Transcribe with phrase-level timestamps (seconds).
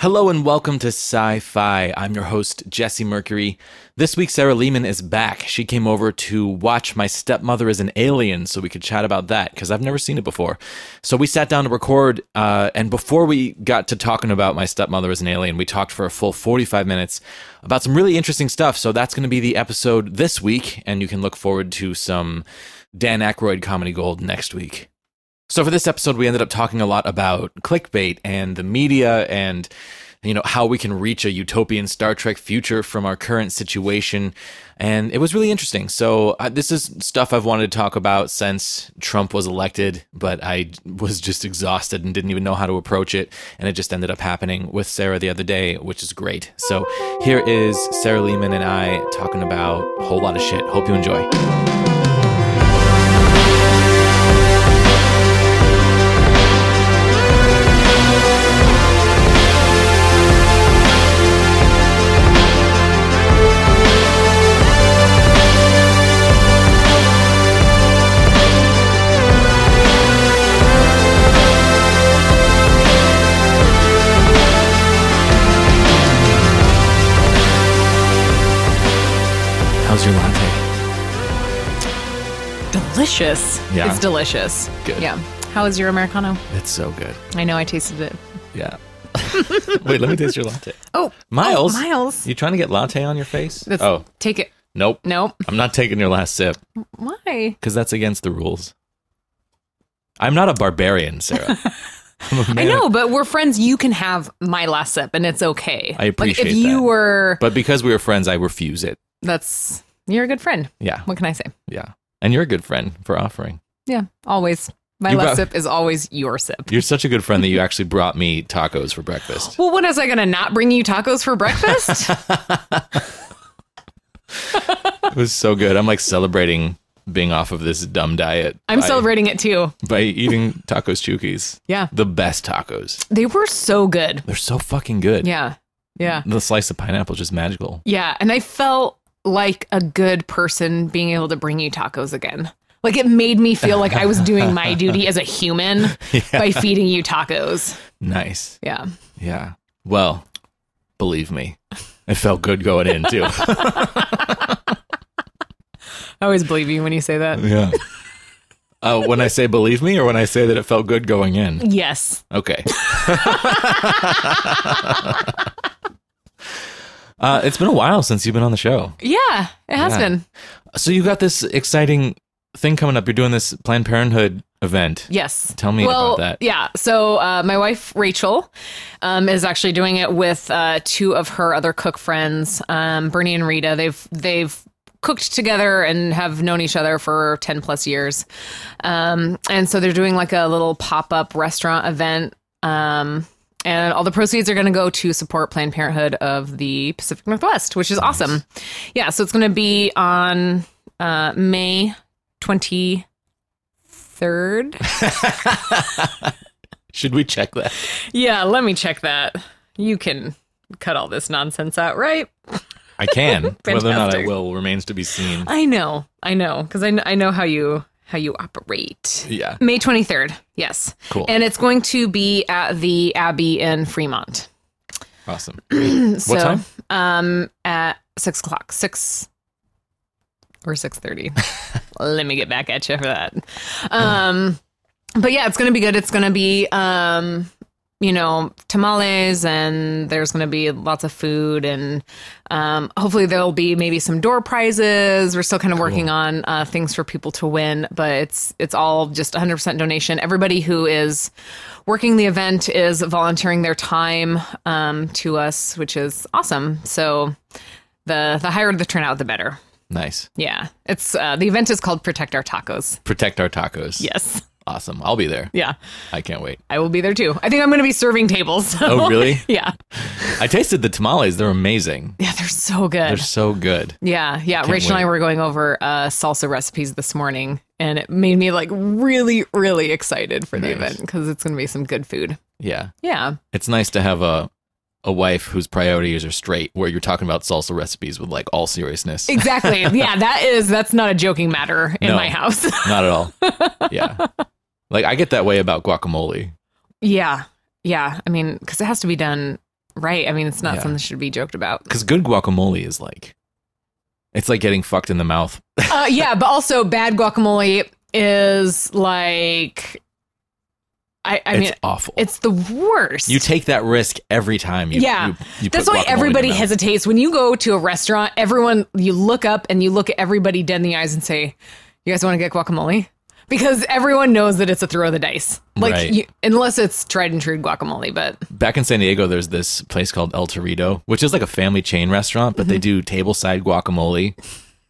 [0.00, 1.92] Hello and welcome to Sci Fi.
[1.96, 3.58] I'm your host, Jesse Mercury.
[3.96, 5.42] This week, Sarah Lehman is back.
[5.48, 9.26] She came over to watch My Stepmother Is an Alien so we could chat about
[9.26, 10.56] that because I've never seen it before.
[11.02, 14.66] So we sat down to record, uh, and before we got to talking about My
[14.66, 17.20] Stepmother Is an Alien, we talked for a full 45 minutes
[17.64, 18.76] about some really interesting stuff.
[18.76, 21.94] So that's going to be the episode this week, and you can look forward to
[21.94, 22.44] some
[22.96, 24.90] Dan Aykroyd comedy gold next week.
[25.50, 29.24] So for this episode, we ended up talking a lot about clickbait and the media
[29.26, 29.66] and
[30.22, 34.34] you know how we can reach a utopian Star Trek future from our current situation,
[34.76, 35.88] and it was really interesting.
[35.88, 40.42] So uh, this is stuff I've wanted to talk about since Trump was elected, but
[40.42, 43.92] I was just exhausted and didn't even know how to approach it, and it just
[43.92, 46.52] ended up happening with Sarah the other day, which is great.
[46.56, 46.84] So
[47.22, 50.62] here is Sarah Lehman and I talking about a whole lot of shit.
[50.62, 51.87] Hope you enjoy.
[79.98, 80.48] How's your latte?
[82.94, 83.58] Delicious.
[83.74, 83.90] Yeah.
[83.90, 84.70] It's delicious.
[84.84, 85.02] Good.
[85.02, 85.16] Yeah.
[85.54, 86.36] How is your Americano?
[86.54, 87.16] It's so good.
[87.34, 88.14] I know I tasted it.
[88.54, 88.76] Yeah.
[89.84, 90.70] Wait, let me taste your latte.
[90.94, 91.74] Oh, Miles.
[91.74, 92.28] oh, Miles.
[92.28, 93.62] You trying to get latte on your face?
[93.62, 94.52] That's- oh, Take it.
[94.72, 95.00] nope.
[95.04, 95.32] Nope.
[95.48, 96.56] I'm not taking your last sip
[96.96, 97.56] Why?
[97.58, 98.76] because that's against the rules.
[100.20, 101.58] I'm not a barbarian, Sarah.
[102.30, 103.58] I know, but we're friends.
[103.58, 105.96] You can have my last sip, and it's okay.
[105.98, 108.96] I appreciate Like if you were, But because we were friends, I refuse it.
[109.22, 110.68] that's you're a good friend.
[110.80, 111.02] Yeah.
[111.04, 111.44] What can I say?
[111.68, 111.92] Yeah.
[112.20, 113.60] And you're a good friend for offering.
[113.86, 114.70] Yeah, always.
[115.00, 116.70] My You last brought- sip is always your sip.
[116.72, 119.56] You're such a good friend that you actually brought me tacos for breakfast.
[119.58, 122.10] Well, when was I going to not bring you tacos for breakfast?
[124.30, 125.76] It was so good.
[125.76, 126.76] I'm like celebrating
[127.10, 128.58] being off of this dumb diet.
[128.68, 129.72] I'm by- celebrating it too.
[129.88, 131.58] by eating tacos chukis.
[131.66, 133.06] Yeah, The best tacos.
[133.08, 134.22] they were so good.
[134.26, 135.26] They're so fucking good.
[135.26, 135.54] Yeah,
[135.98, 136.22] yeah.
[136.26, 137.80] The slice of pineapple is just magical.
[137.86, 138.97] Yeah, and I felt
[139.28, 142.50] like a good person being able to bring you tacos again.
[142.82, 145.86] Like it made me feel like I was doing my duty as a human
[146.32, 147.78] by feeding you tacos.
[148.00, 148.58] Nice.
[148.62, 148.86] Yeah.
[149.20, 149.54] Yeah.
[149.84, 150.24] Well,
[150.98, 151.56] believe me,
[152.06, 153.24] it felt good going in too.
[156.20, 157.40] I always believe you when you say that.
[157.40, 157.70] yeah.
[158.80, 161.34] Uh, when I say believe me, or when I say that it felt good going
[161.34, 161.72] in.
[161.72, 162.24] Yes.
[162.32, 162.62] Okay.
[167.20, 168.92] uh, it's been a while since you've been on the show.
[169.00, 169.98] Yeah, it has Yeah.
[169.98, 170.24] been.
[170.76, 172.14] So you got this exciting
[172.56, 173.06] thing coming up.
[173.06, 175.06] You're doing this Planned Parenthood event.
[175.08, 175.54] Yes.
[175.56, 176.38] Tell me well, about that.
[176.40, 176.68] Yeah.
[176.76, 178.52] So uh, my wife Rachel
[179.02, 183.34] um, is actually doing it with uh, two of her other cook friends, um, Bernie
[183.34, 183.74] and Rita.
[183.76, 184.60] They've they've
[185.00, 188.26] cooked together and have known each other for 10 plus years.
[188.82, 192.34] Um, and so they're doing like a little pop-up restaurant event.
[192.64, 193.24] Um,
[193.64, 197.26] and all the proceeds are going to go to support Planned Parenthood of the Pacific
[197.26, 198.44] Northwest, which is awesome.
[198.94, 200.64] Yeah, so it's going to be on
[201.00, 201.94] uh, May
[202.40, 203.04] 23rd.
[206.92, 207.72] Should we check that?
[208.12, 209.36] Yeah, let me check that.
[209.76, 210.34] You can
[210.78, 212.28] cut all this nonsense out, right?
[212.98, 213.56] I can.
[213.64, 215.44] Whether or not I will remains to be seen.
[215.46, 219.26] I know, I know, because I, I know how you how you operate.
[219.28, 219.58] Yeah.
[219.60, 221.26] May twenty third, yes, Cool.
[221.28, 224.48] and it's going to be at the Abbey in Fremont.
[225.26, 225.58] Awesome.
[226.18, 226.64] so, time?
[226.88, 229.28] Um, at six o'clock, six
[230.64, 231.30] or six thirty.
[232.00, 233.34] Let me get back at you for that.
[233.90, 234.58] Um,
[235.14, 235.94] but yeah, it's gonna be good.
[235.94, 237.50] It's gonna be um,
[238.00, 242.04] you know, tamales, and there's gonna be lots of food, and
[242.50, 245.34] um, hopefully there'll be maybe some door prizes.
[245.34, 248.74] We're still kind of working on uh, things for people to win, but it's it's
[248.74, 250.20] all just 100% donation.
[250.20, 251.30] Everybody who is
[251.86, 256.78] working the event is volunteering their time um, to us, which is awesome.
[256.84, 257.34] So
[258.06, 259.58] the the higher the turnout, the better.
[259.90, 260.28] Nice.
[260.36, 263.02] Yeah, it's uh, the event is called Protect Our Tacos.
[263.04, 264.02] Protect our tacos.
[264.02, 265.00] Yes, Awesome.
[265.02, 265.48] I'll be there.
[265.54, 265.74] yeah,
[266.12, 266.60] I can't wait.
[266.68, 267.34] I will be there too.
[267.42, 268.66] I think I'm going to be serving tables.
[268.68, 269.40] so- Oh, really?
[269.48, 269.72] yeah,
[270.40, 271.36] I tasted the tamales.
[271.38, 272.14] They're amazing.
[272.18, 273.08] yeah, they're so good.
[273.10, 273.96] They're so good.
[274.02, 274.70] Yeah, yeah.
[274.70, 278.52] Rachel and I were going over uh, salsa recipes this morning, and it made me
[278.52, 282.36] like really, really excited for the event because it's going to be some good food.
[282.60, 282.90] Yeah.
[283.02, 284.50] Yeah, It's nice to have a
[285.04, 288.66] a wife whose priorities are straight where you're talking about salsa recipes with like all
[288.66, 289.28] seriousness.
[289.28, 289.82] exactly.
[289.96, 292.16] yeah, that is that's not a joking matter in No.
[292.16, 292.64] my house.
[292.88, 293.32] Not at all.
[293.92, 294.26] Yeah.
[294.90, 296.52] Like I get that way about guacamole.
[297.00, 297.44] yeah,
[297.84, 298.20] yeah.
[298.26, 299.58] I mean, because it has to be done
[299.96, 300.28] right.
[300.28, 300.80] I mean, it's not Yeah.
[300.82, 301.84] something that should be joked about.
[301.84, 303.34] Because good guacamole is like,
[304.32, 305.60] it's like getting fucked in the mouth.
[305.78, 310.00] uh, yeah, but also bad guacamole is like,
[311.24, 312.14] I, I it's mean, awful.
[312.16, 313.28] it's the worst.
[313.28, 315.00] you take that risk every time you.
[315.00, 315.28] Yeah.
[315.28, 318.32] you, you That's why everybody hesitates when you go to a restaurant.
[318.36, 321.54] Everyone, you look up and you look at everybody dead in the eyes and say,
[322.06, 323.08] "You guys want to get guacamole?"
[323.48, 325.60] Because everyone knows that it's a throw of the dice.
[325.76, 326.12] Like, Right.
[326.12, 330.12] you, unless it's tried and true guacamole, but Back in San Diego, there's this place
[330.12, 332.70] called El Torito, which is like a family chain restaurant, but Mm-hmm.
[332.72, 334.34] they do tableside guacamole,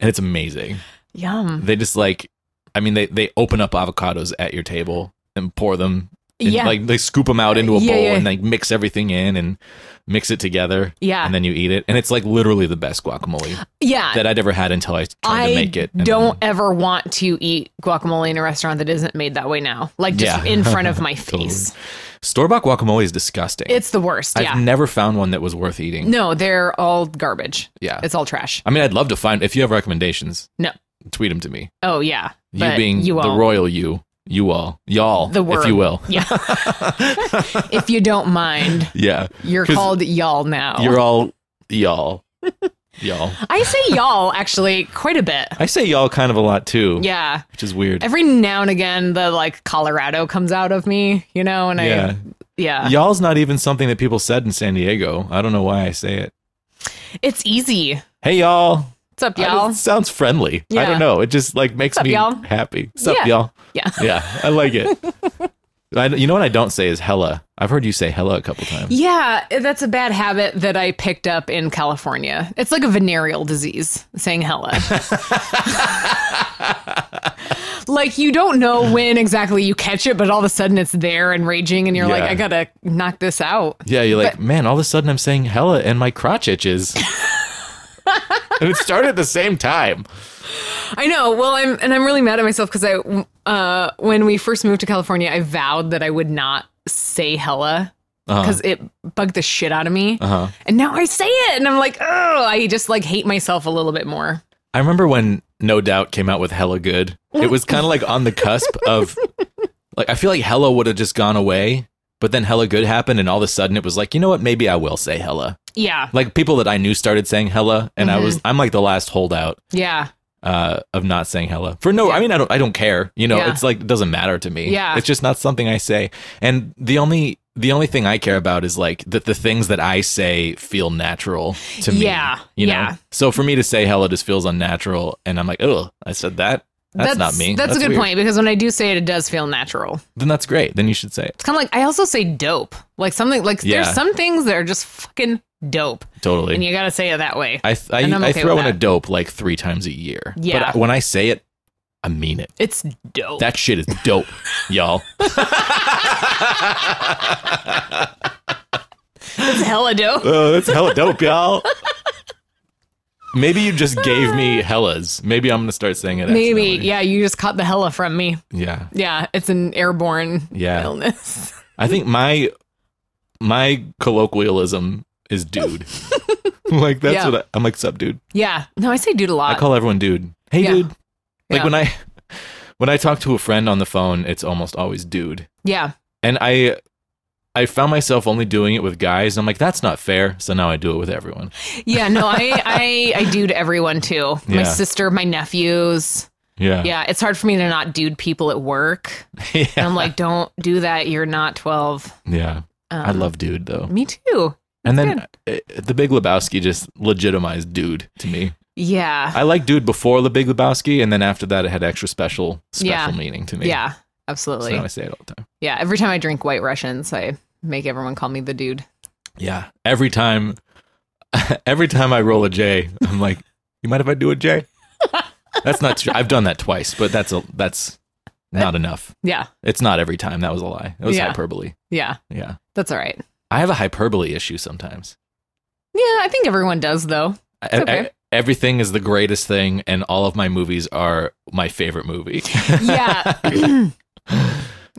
[0.00, 0.76] and it's amazing.
[1.14, 1.60] yum.
[1.64, 2.30] They just like,
[2.74, 6.10] I mean, they they open up avocados at your table and pour them.
[6.38, 6.66] In- Yeah.
[6.66, 8.14] like they scoop them out into a Yeah, bowl yeah.
[8.14, 9.58] and like mix everything in and
[10.06, 10.94] mix it together.
[11.00, 11.24] Yeah.
[11.26, 14.12] and then you eat it, and it's like literally the best guacamole Yeah.
[14.14, 15.90] that I'd ever had until I tried I to make it.
[15.94, 19.48] and don't then- ever want to eat guacamole in a restaurant that isn't made that
[19.50, 19.90] way now.
[19.98, 20.50] Like just Yeah.
[20.52, 21.48] in front of my Totally.
[21.48, 21.74] face.
[22.22, 23.66] Store bought guacamole is disgusting.
[23.70, 24.38] It's the worst.
[24.38, 26.10] I've never found one that was worth eating.
[26.10, 27.68] no, they're all garbage.
[27.80, 28.00] Yeah.
[28.02, 28.60] It's all trash.
[28.66, 30.48] I mean, I'd love to find if you have recommendations.
[30.58, 30.70] No.
[31.12, 31.70] Tweet them to me.
[31.82, 32.30] Oh yeah.
[32.52, 33.38] You being you the won't.
[33.38, 35.60] royal you, you all, y'all, The word.
[35.62, 36.02] if you will.
[36.08, 36.24] Yeah.
[37.72, 40.76] if you don't mind, Yeah, You're called y'all now.
[40.80, 41.32] you're all
[41.70, 42.24] y'all,
[43.00, 43.32] y'all.
[43.50, 45.48] I say y'all actually quite a bit.
[45.58, 47.00] I say y'all kind of a lot too.
[47.02, 47.42] Yeah.
[47.52, 48.04] which is weird.
[48.04, 52.12] Every now and again the like Colorado comes out of me, you know, and yeah,
[52.12, 52.16] I
[52.58, 52.88] yeah.
[52.88, 55.26] y'all's not even something that people said in San Diego.
[55.30, 56.32] I don't know why I say it.
[57.22, 58.02] It's easy.
[58.22, 58.84] Hey y'all.
[59.18, 59.72] What's up, y'all?
[59.72, 60.64] sounds friendly.
[60.70, 61.20] I don't know.
[61.20, 62.36] It just like makes up, me y'all?
[62.36, 62.92] happy.
[62.92, 63.50] What's up, y'all?
[63.74, 63.90] Yeah.
[64.00, 64.96] Yeah, I like it.
[65.96, 67.42] I, you know what I don't say is hella.
[67.56, 68.92] I've heard you say hella a couple times.
[68.92, 72.52] Yeah, eh, that's a bad habit that I picked up in California.
[72.56, 74.70] It's like a venereal disease, saying hella.
[77.88, 80.92] like you don't know when exactly you catch it, but all of a sudden it's
[80.92, 83.78] there and raging, and you're like, I gotta knock this out.
[83.84, 86.94] Yeah, you're like, man, all of a sudden I'm saying hella and my crotch itches.
[88.60, 90.04] and it started at the same time.
[90.96, 91.32] I know.
[91.32, 92.94] Well, I'm and I'm really mad at myself because I,
[93.46, 97.92] uh, when we first moved to California, I vowed that I would not say hella
[98.26, 98.40] Uh-huh.
[98.42, 98.80] because it
[99.14, 100.18] bugged the shit out of me.
[100.20, 100.48] Uh-huh.
[100.66, 103.70] And now I say it, and I'm like, oh, I just like hate myself a
[103.70, 104.42] little bit more.
[104.74, 107.18] I remember when No Doubt came out with Hella Good.
[107.34, 109.16] It was kind of like on the cusp of
[109.96, 111.88] like I feel like Hella would have just gone away,
[112.20, 114.28] but then Hella Good happened and all of a sudden it was like, you know
[114.30, 115.58] what, maybe I will say Hella.
[115.78, 118.82] Yeah, Like people that I knew started saying Hella and I was I'm like the
[118.82, 120.08] last holdout yeah,
[120.42, 121.78] uh of not saying Hella.
[121.80, 123.12] For no, I mean I don't I don't care.
[123.16, 123.50] You know, Yeah.
[123.52, 124.70] it's like it doesn't matter to me.
[124.70, 124.96] Yeah.
[124.96, 126.10] It's just not something I say.
[126.42, 129.80] And the only the only thing I care about is like that the things that
[129.80, 131.98] I say feel natural to me.
[131.98, 132.72] Yeah, You know?
[132.72, 132.96] yeah.
[133.10, 136.36] So for me to say hella just feels unnatural and I'm like, oh, I said
[136.38, 136.64] that.
[136.94, 137.54] That's, not me.
[137.54, 138.00] That's, a good weird.
[138.00, 140.00] point because when I do say it, it does feel natural.
[140.16, 140.74] Then that's great.
[140.74, 141.32] Then you should say it.
[141.34, 143.82] It's kind of like I also say dope, like something like Yeah.
[143.82, 146.54] there's some things that are just fucking dope, Totally.
[146.54, 147.60] and you got to say it that way.
[147.64, 150.34] I th- I, I'm I okay throw in a dope like three times a year.
[150.36, 150.72] Yeah.
[150.72, 151.44] But when I say it,
[152.04, 152.50] I mean it.
[152.58, 152.82] It's
[153.12, 153.40] dope.
[153.40, 154.26] That shit is dope,
[154.70, 155.02] y'all.
[159.36, 160.22] That's hella dope.
[160.24, 161.62] Oh, that's hella dope, y'all.
[163.34, 165.22] Maybe you just gave me hellas.
[165.22, 166.28] Maybe I'm gonna start saying it.
[166.30, 168.36] Maybe, yeah, you just caught the hella from me.
[168.52, 168.88] Yeah.
[168.92, 170.82] Yeah, it's an airborne Yeah.
[170.82, 171.52] illness.
[171.78, 172.50] I think my
[173.40, 175.84] my colloquialism is dude.
[176.70, 177.28] like that's Yeah.
[177.28, 177.76] what I, I'm like.
[177.76, 178.20] sub dude.
[178.32, 179.54] Yeah, no, I say dude a lot.
[179.54, 180.32] I call everyone dude.
[180.50, 180.72] Hey, Yeah.
[180.72, 180.86] dude.
[181.50, 181.64] Like Yeah.
[181.64, 181.92] when I
[182.78, 185.48] when I talk to a friend on the phone, it's almost always dude.
[185.64, 185.92] yeah,
[186.22, 186.76] And I
[187.54, 189.36] I found myself only doing it with guys.
[189.36, 190.36] I'm like, that's not fair.
[190.38, 191.50] So now I do it with everyone.
[191.86, 194.36] yeah, no, I, I, I do to everyone too.
[194.46, 194.62] My Yeah.
[194.62, 196.30] sister, my nephews.
[196.56, 196.84] Yeah.
[196.84, 199.10] Yeah, it's hard for me to not dude people at work.
[199.54, 199.66] yeah.
[199.76, 201.08] And I'm like, don't do that.
[201.08, 202.12] You're not 12.
[202.26, 202.62] Yeah.
[202.92, 203.86] I Um, love dude though.
[203.88, 204.54] Me too.
[204.84, 208.52] And then uh, the Big Lebowski just legitimized dude to me.
[208.76, 209.32] Yeah.
[209.34, 212.62] I like dude before the Big Lebowski, and then after that, it had extra special
[212.72, 213.10] special Yeah.
[213.10, 213.66] meaning to me.
[213.66, 214.72] yeah, So absolutely.
[214.74, 215.46] now I say it all the time.
[215.60, 218.84] yeah, every time I drink White Russians, I make everyone call me the dude.
[219.36, 219.70] Yeah.
[219.84, 220.54] Every time,
[221.66, 223.38] every time I roll a J, I'm like,
[223.82, 224.64] you mind if I do a J?
[225.64, 226.12] that's not true.
[226.14, 227.98] I've done that twice, but that's a that's
[228.52, 229.14] not enough.
[229.22, 230.40] Yeah, It's not every time.
[230.40, 230.94] That was a lie.
[230.98, 231.26] It was Yeah.
[231.26, 231.74] hyperbole.
[231.90, 232.56] yeah, Yeah.
[232.74, 233.20] that's all right.
[233.50, 235.16] I have a hyperbole issue sometimes.
[235.94, 237.34] Yeah, I think everyone does though.
[237.62, 238.00] I- okay.
[238.00, 242.42] I- everything is the greatest thing, and all of my movies are my favorite movie.
[242.82, 243.38] Yeah.
[243.44, 243.90] yeah,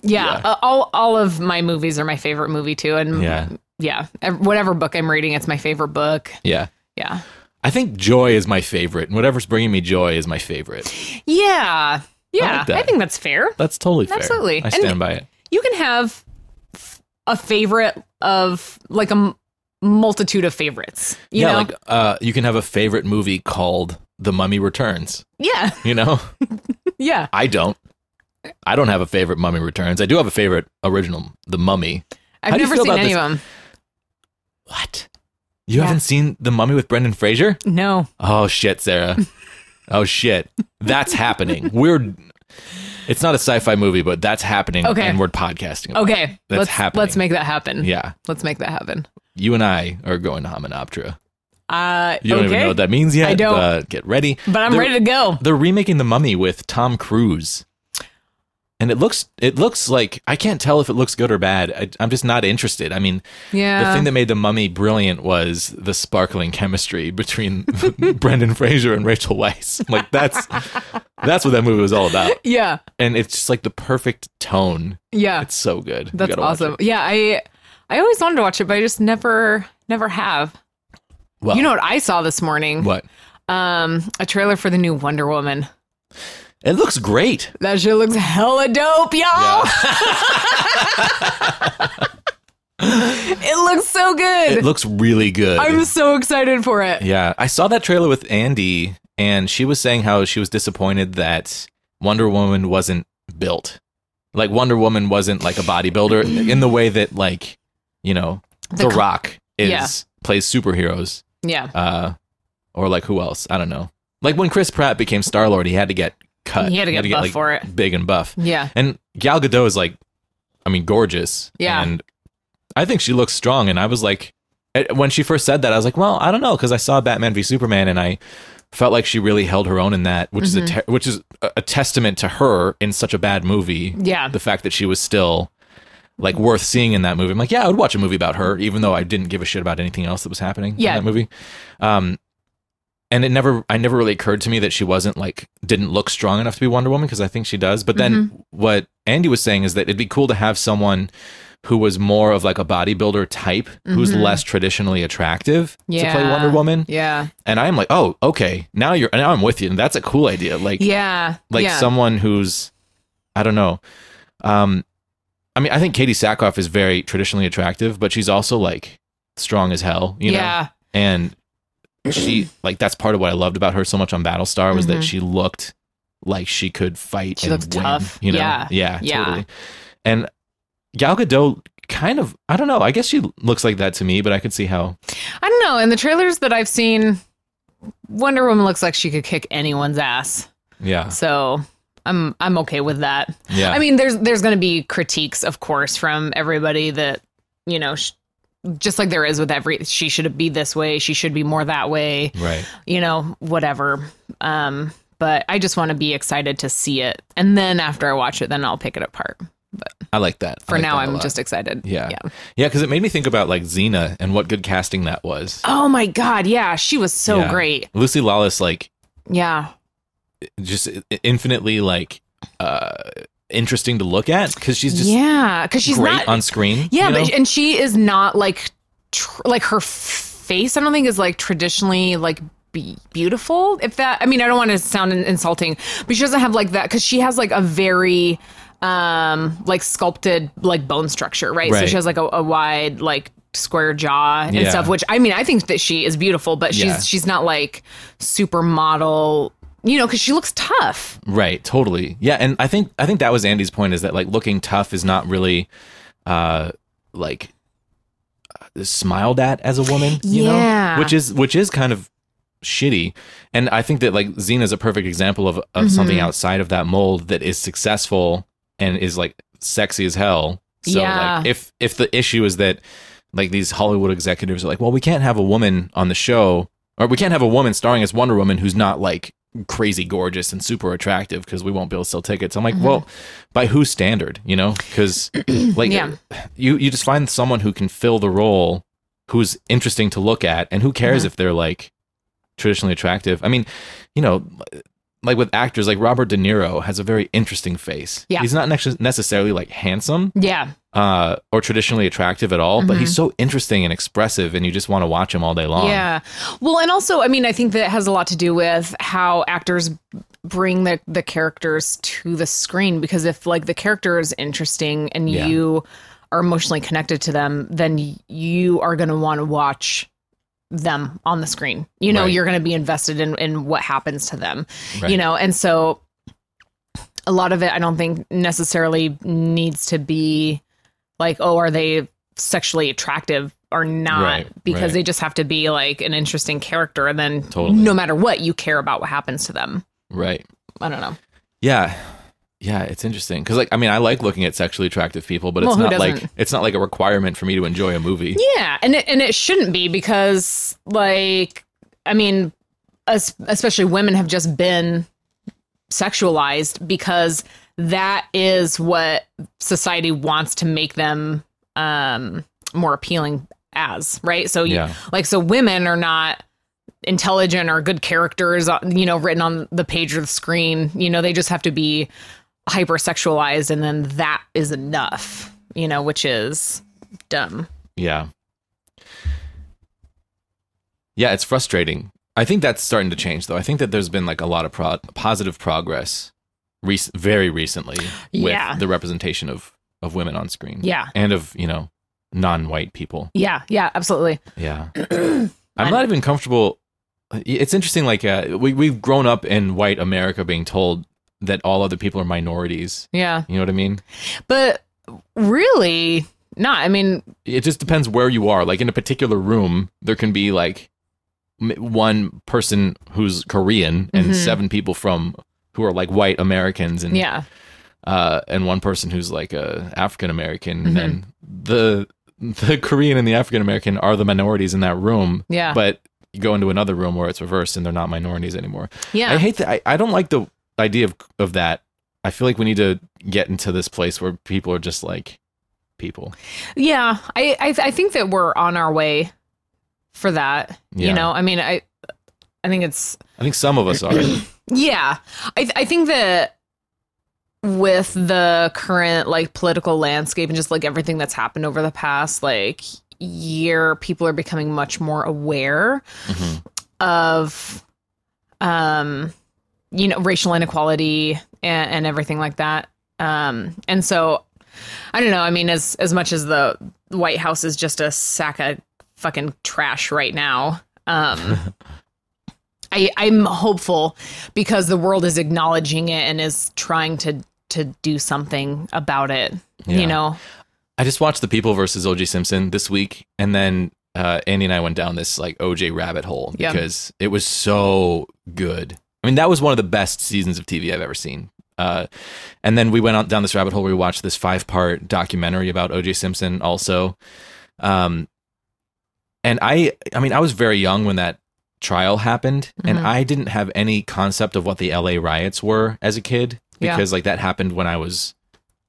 [0.02, 0.42] Yeah.
[0.44, 3.50] Uh, all all of my movies are my favorite movie too, and Yeah.
[3.78, 4.08] yeah,
[4.40, 6.32] whatever book I'm reading, it's my favorite book.
[6.44, 6.68] yeah.
[6.96, 7.22] Yeah,
[7.64, 10.94] I think joy is my favorite, and whatever's bringing me joy is my favorite.
[11.26, 12.02] yeah,
[12.34, 12.66] yeah.
[12.68, 12.70] like.
[12.72, 13.50] I think that's fair.
[13.58, 14.18] That's totally fair.
[14.18, 14.62] Absolutely.
[14.64, 15.28] I And- stand by it.
[15.52, 16.26] You can have
[17.30, 19.36] a favorite of like a m-
[19.82, 21.16] multitude of favorites.
[21.32, 21.58] You yeah, know?
[21.60, 25.24] like uh, you can have a favorite movie called The Mummy Returns.
[25.38, 26.20] yeah, You know,
[26.98, 27.28] yeah.
[27.32, 27.78] I don't.
[28.66, 30.02] I don't have a favorite Mummy Returns.
[30.02, 32.04] I do have a favorite original, The Mummy.
[32.42, 33.16] I've How never seen any this?
[33.18, 33.42] of them.
[34.66, 35.08] What?
[35.68, 35.84] You Yeah.
[35.86, 37.58] haven't seen The Mummy with Brendan Fraser?
[37.66, 38.08] No.
[38.20, 39.18] Oh shit, Sarah.
[39.90, 40.50] oh shit.
[40.80, 41.70] That's happening.
[41.74, 42.16] We're
[43.10, 45.02] it's not a sci-fi movie, but that's happening Okay.
[45.08, 45.90] and we're podcasting.
[45.92, 47.00] about Okay, That's let's happening.
[47.02, 47.84] let's make that happen.
[47.84, 48.14] Yeah.
[48.28, 49.08] let's make that happen.
[49.36, 51.18] You and I are going to Hominoptera.
[51.70, 53.30] Uh, You don't okay, even know what that means yet.
[53.30, 53.54] I don't.
[53.54, 54.38] But get ready.
[54.48, 55.38] but I'm They're- ready to go.
[55.42, 57.66] They're remaking The Mummy with Tom Cruise.
[58.82, 61.72] And it looks it looks like I can't tell if it looks good or bad.
[61.74, 62.94] I, I'm just not interested.
[62.94, 63.22] I mean,
[63.52, 67.64] Yeah, the thing that made The Mummy brilliant was the sparkling chemistry between
[68.20, 69.84] Brendan Fraser and Rachel Weisz.
[69.90, 70.48] Like that's
[71.26, 72.32] that's what that movie was all about.
[72.46, 74.98] yeah, And it's just like the perfect tone.
[75.12, 75.42] yeah.
[75.42, 76.12] It's so good.
[76.14, 76.78] That's awesome.
[76.80, 77.42] Yeah, I
[77.90, 80.56] I always wanted to watch it, but I just never never have.
[81.42, 82.86] Well, you know what I saw this morning?
[82.86, 83.04] what?
[83.50, 85.66] Um, a trailer for the new Wonder Woman.
[86.64, 87.52] It looks great.
[87.62, 89.64] That shit looks hella dope, y'all.
[92.82, 94.58] it looks so good.
[94.58, 95.60] It looks really good.
[95.60, 97.02] I'm so excited for it.
[97.02, 101.16] Yeah, I saw that trailer with Andy, and she was saying how she was disappointed
[101.16, 101.68] that
[102.02, 103.06] Wonder Woman wasn't
[103.38, 103.80] built.
[104.34, 107.58] Like Wonder Woman wasn't like a bodybuilder in the way that like
[108.04, 109.88] you know The The, Rock is Yeah.
[110.24, 111.70] plays superheroes, Yeah.
[111.74, 112.14] uh,
[112.74, 113.48] or like who else?
[113.50, 113.90] I don't know.
[114.22, 116.14] Like when Chris Pratt became Star Lord, he had to get
[116.50, 116.72] cut.
[116.72, 117.76] He had to get buff like, for it.
[117.76, 118.34] big and buff.
[118.38, 118.70] Yeah.
[118.76, 119.96] And Gal Gadot is like,
[120.66, 121.52] I mean, gorgeous.
[121.60, 121.82] Yeah.
[121.82, 122.02] And
[122.76, 123.70] I think she looks strong.
[123.70, 124.34] And I was like,
[124.94, 127.02] when she first said that, I was like, well, I don't know, because I saw
[127.02, 128.20] Batman v Superman, and I
[128.72, 131.22] felt like she really held her own in that, which is a te- which is
[131.42, 133.96] a, a testament to her in such a bad movie.
[133.98, 134.28] Yeah.
[134.28, 135.52] The fact that she was still
[136.20, 137.32] like worth seeing in that movie.
[137.32, 139.42] I'm like, yeah, I would watch a movie about her, even though I didn't give
[139.42, 140.98] a shit about anything else that was happening Yeah.
[140.98, 141.30] in that movie.
[141.80, 142.20] Um,
[143.12, 146.10] and it never, I never really occurred to me that she wasn't like didn't look
[146.10, 147.84] strong enough to be Wonder Woman because I think she does.
[147.84, 148.36] But then Mm-hmm.
[148.52, 151.10] what Andy was saying is that it'd be cool to have someone
[151.66, 156.04] who was more of like a bodybuilder type, who's less traditionally attractive yeah.
[156.04, 156.32] to play Mm-hmm.
[156.32, 156.86] Wonder Woman.
[156.88, 157.28] Yeah.
[157.46, 160.28] And I'm like, oh, okay, now you're now I'm with you, and that's a cool
[160.28, 160.58] idea.
[160.58, 161.36] Like, Yeah.
[161.50, 161.78] like yeah.
[161.78, 162.72] someone who's
[163.36, 163.80] I don't know.
[164.44, 164.86] Um
[165.56, 169.00] I mean I think Katee Sackhoff is very traditionally attractive, but she's also like
[169.36, 170.38] strong as hell, you know.
[170.38, 170.68] yeah.
[170.94, 171.36] And
[172.12, 174.88] she like that's part of what I loved about her so much on Battlestar was
[174.88, 175.04] that Mhm.
[175.04, 175.74] she looked
[176.26, 178.18] like she could fight She and looked win, tough.
[178.22, 178.40] you know.
[178.40, 178.68] Yeah.
[178.72, 179.24] Yeah, Yeah.
[179.26, 179.46] totally.
[180.06, 180.30] And
[180.98, 184.22] Gal Gadot kind of I don't know, I guess she looks like that to me,
[184.22, 184.98] but I could see how
[185.42, 185.78] I don't know.
[185.80, 187.20] In the trailers that I've seen,
[188.10, 190.48] Wonder Woman looks like she could kick anyone's ass.
[190.80, 191.10] yeah.
[191.10, 191.62] So
[192.06, 193.34] I'm I'm okay with that.
[193.50, 193.72] Yeah.
[193.72, 197.22] I mean, there's there's going to be critiques, of course, from everybody that
[197.66, 198.12] you know, sh-
[198.78, 199.80] just like there is with every.
[199.86, 201.00] She should be this way.
[201.00, 202.32] She should be more that way.
[202.38, 202.66] right.
[202.86, 204.04] You know, whatever.
[204.42, 208.14] Um, but I just want to be excited to see it, and then after I
[208.14, 209.38] watch it, then I'll pick it apart.
[209.72, 210.64] But I like that.
[210.64, 211.22] For like now, that I'm lot.
[211.22, 211.82] just excited.
[211.86, 212.10] Yeah.
[212.10, 212.30] Yeah.
[212.56, 215.62] Yeah, because it made me think about like Xena and what good casting that was.
[215.66, 217.50] Oh my god, yeah, she was so Yeah.
[217.52, 217.90] great.
[217.94, 218.90] Lucy Lawless, like,
[219.30, 219.68] Yeah.
[220.62, 220.88] just
[221.24, 222.22] infinitely like
[222.60, 222.94] uh
[223.50, 226.88] interesting to look at because she's just yeah, because she's great not on screen.
[226.92, 227.24] Yeah, you know?
[227.26, 228.72] but and she is not like
[229.12, 230.78] tr- like her face.
[230.78, 232.40] I don't think is like traditionally like
[232.72, 233.80] be- beautiful.
[233.82, 235.78] If that, I mean, I don't want to sound insulting,
[236.08, 238.40] but she doesn't have like that because she has like a very
[238.82, 241.74] um like sculpted like bone structure, right?
[241.74, 244.70] So she has like a, a wide like square jaw and Yeah.
[244.70, 244.88] stuff.
[244.88, 247.00] Which I mean, I think that she is beautiful, but she's Yeah.
[247.00, 247.84] she's not like
[248.20, 249.52] supermodel.
[249.84, 251.20] You know, because she looks tough.
[251.26, 252.18] right, totally.
[252.20, 254.94] Yeah, and I think I think that was Andy's point is that like looking tough
[254.94, 255.68] is not really
[256.26, 256.72] uh
[257.14, 257.50] like
[258.62, 260.96] uh, smiled at as a woman, you Yeah.
[260.96, 261.00] know?
[261.02, 262.10] Which is which is kind of
[262.64, 263.14] shitty.
[263.54, 265.88] And I think that like Xena is a perfect example of of Mm-hmm.
[265.88, 268.48] something outside of that mold that is successful
[268.80, 270.62] and is like sexy as hell.
[270.84, 271.38] So Yeah.
[271.38, 272.80] like if if the issue is that
[273.34, 276.70] like these Hollywood executives are like, well, we can't have a woman on the show
[276.98, 279.34] or we can't have a woman starring as Wonder Woman who's not like
[279.68, 282.56] crazy gorgeous and super attractive because we won't be able to sell tickets.
[282.56, 283.08] I'm like, well,
[283.52, 284.74] by whose standard, you know?
[284.74, 285.32] Because
[285.76, 286.12] like Yeah.
[286.56, 288.84] you you just find someone who can fill the role
[289.32, 291.28] who's interesting to look at and who cares Mhm.
[291.28, 291.92] if they're like
[292.58, 293.44] traditionally attractive.
[293.44, 293.66] I mean,
[294.16, 294.44] you know,
[295.24, 298.26] like with actors like Robert De Niro has a very interesting face.
[298.30, 298.42] Yeah.
[298.42, 300.72] He's not nec- necessarily like handsome Yeah.
[300.94, 304.90] Uh, or traditionally attractive at all, but he's so interesting and expressive, and you just
[304.90, 305.82] want to watch him all day long.
[305.84, 305.90] Mm-hmm.
[305.92, 306.20] Yeah.
[306.62, 309.44] Well, and also, I mean, I think that has a lot to do with how
[309.48, 309.92] actors
[310.44, 315.30] bring the the characters to the screen because if like the character is interesting and
[315.30, 315.46] Yeah.
[315.48, 315.84] you
[316.32, 320.10] are emotionally connected to them, then you are going to want to watch
[320.72, 321.86] them on the screen.
[322.00, 322.32] You know, Right.
[322.32, 324.66] you're going to be invested in in what happens to them.
[325.02, 325.12] Right.
[325.12, 326.00] You know, and so
[327.28, 330.62] a lot of it I don't think necessarily needs to be
[331.20, 334.24] like, oh, are they sexually attractive or not?
[334.24, 334.94] Right, because right.
[334.94, 337.74] they just have to be like an interesting character and then Totally.
[337.74, 339.84] no matter what, you care about what happens to them.
[340.10, 340.46] Right.
[340.82, 341.16] I don't know.
[341.62, 341.98] Yeah.
[342.62, 345.64] Yeah, it's interesting because, like, I mean, I like looking at sexually attractive people, but
[345.64, 348.36] it's Well, not like it's not like a requirement for me to enjoy a movie.
[348.56, 351.64] Yeah, and it, and it shouldn't be because like
[352.06, 352.52] I mean,
[353.08, 355.06] especially women have just been
[355.90, 357.44] sexualized because
[357.80, 359.24] that is what
[359.60, 361.44] society wants to make them
[361.76, 362.44] um
[362.74, 364.50] more appealing as, right?
[364.50, 364.94] So you Yeah.
[365.12, 366.44] like so women are not
[367.04, 371.10] intelligent or good characters uh, you know written on the page or the screen you
[371.10, 372.10] know they just have to be
[372.70, 376.82] hypersexualized and then that is enough you know which is
[377.30, 378.28] dumb Yeah.
[381.16, 382.12] Yeah, it's frustrating.
[382.36, 383.58] I think that's starting to change, though.
[383.58, 386.32] I think that there's been like a lot of pro- positive progress,
[386.84, 387.98] rec- very recently,
[388.34, 388.76] with Yeah.
[388.76, 390.80] the representation of of women on screen.
[390.84, 391.08] Yeah.
[391.16, 391.90] and of you know
[392.34, 393.30] non-white people.
[393.34, 394.40] Yeah, yeah, absolutely.
[394.56, 395.50] Yeah, I'm
[395.92, 396.80] not even comfortable.
[397.46, 398.06] It's interesting.
[398.06, 401.06] Like uh, we we've grown up in white America being told
[401.42, 403.08] that all other people are minorities.
[403.14, 403.44] Yeah.
[403.48, 404.00] You know what I mean?
[404.48, 404.84] But
[405.36, 406.26] really
[406.58, 406.80] not.
[406.80, 408.66] I mean, it just depends where you are.
[408.66, 410.90] Like in a particular room, there can be like
[411.78, 414.36] one person who's Korean and Mhm.
[414.36, 415.36] seven people from
[415.80, 417.44] who are like white Americans and yeah.
[418.06, 420.98] uh and one person who's like a African American Mhm.
[421.04, 422.08] and the
[422.40, 425.44] the Korean and the African American are the minorities in that room.
[425.50, 425.74] Yeah.
[425.74, 426.00] But
[426.34, 428.90] you go into another room where it's reversed and they're not minorities anymore.
[429.14, 429.34] yeah.
[429.34, 429.68] I hate that.
[429.68, 430.46] I, I don't like the
[430.78, 431.82] idea of of that.
[432.24, 435.40] I feel like we need to get into this place where people are just like
[435.98, 436.34] people.
[436.76, 437.18] yeah.
[437.36, 439.32] I, I I think that we're on our way
[440.14, 440.80] for that.
[440.96, 441.10] Yeah.
[441.10, 441.82] You know, I mean, I
[442.64, 444.14] I think it's I think some of us are.
[444.72, 445.18] Yeah.
[445.58, 446.58] I th- I think that
[447.64, 452.42] with the current like political landscape and just like everything that's happened over the past
[452.42, 452.82] like
[453.20, 456.64] year, people are becoming much more aware Mhm.
[457.02, 457.86] of
[458.62, 459.34] um
[459.92, 462.88] you know racial inequality and, and everything like that.
[463.20, 464.46] Um and so
[465.14, 466.78] I don't know, I mean as as much as the
[467.10, 468.80] White House is just a sack of
[469.18, 470.80] fucking trash right now.
[471.08, 471.58] Um
[472.92, 474.18] I, I'm hopeful
[474.54, 479.54] because the world is acknowledging it and is trying to to do something about it.
[479.86, 479.98] Yeah.
[480.00, 480.38] You know,
[480.98, 484.74] I just watched The People versus OJ Simpson this week, and then uh, Andy and
[484.74, 486.72] I went down this like OJ rabbit hole Yeah.
[486.72, 488.98] because it was so good.
[489.24, 491.52] I mean, that was one of the best seasons of TV I've ever seen.
[491.78, 492.08] Uh,
[492.64, 495.08] and then we went on down this rabbit hole where we watched this five part
[495.08, 497.18] documentary about OJ Simpson also.
[497.80, 498.28] Um,
[499.44, 501.38] and I, I mean, I was very young when that
[501.82, 503.06] trial happened, and Mhm.
[503.06, 506.96] I didn't have any concept of what the LA riots were as a kid Yeah.
[506.96, 508.36] because like that happened when I was,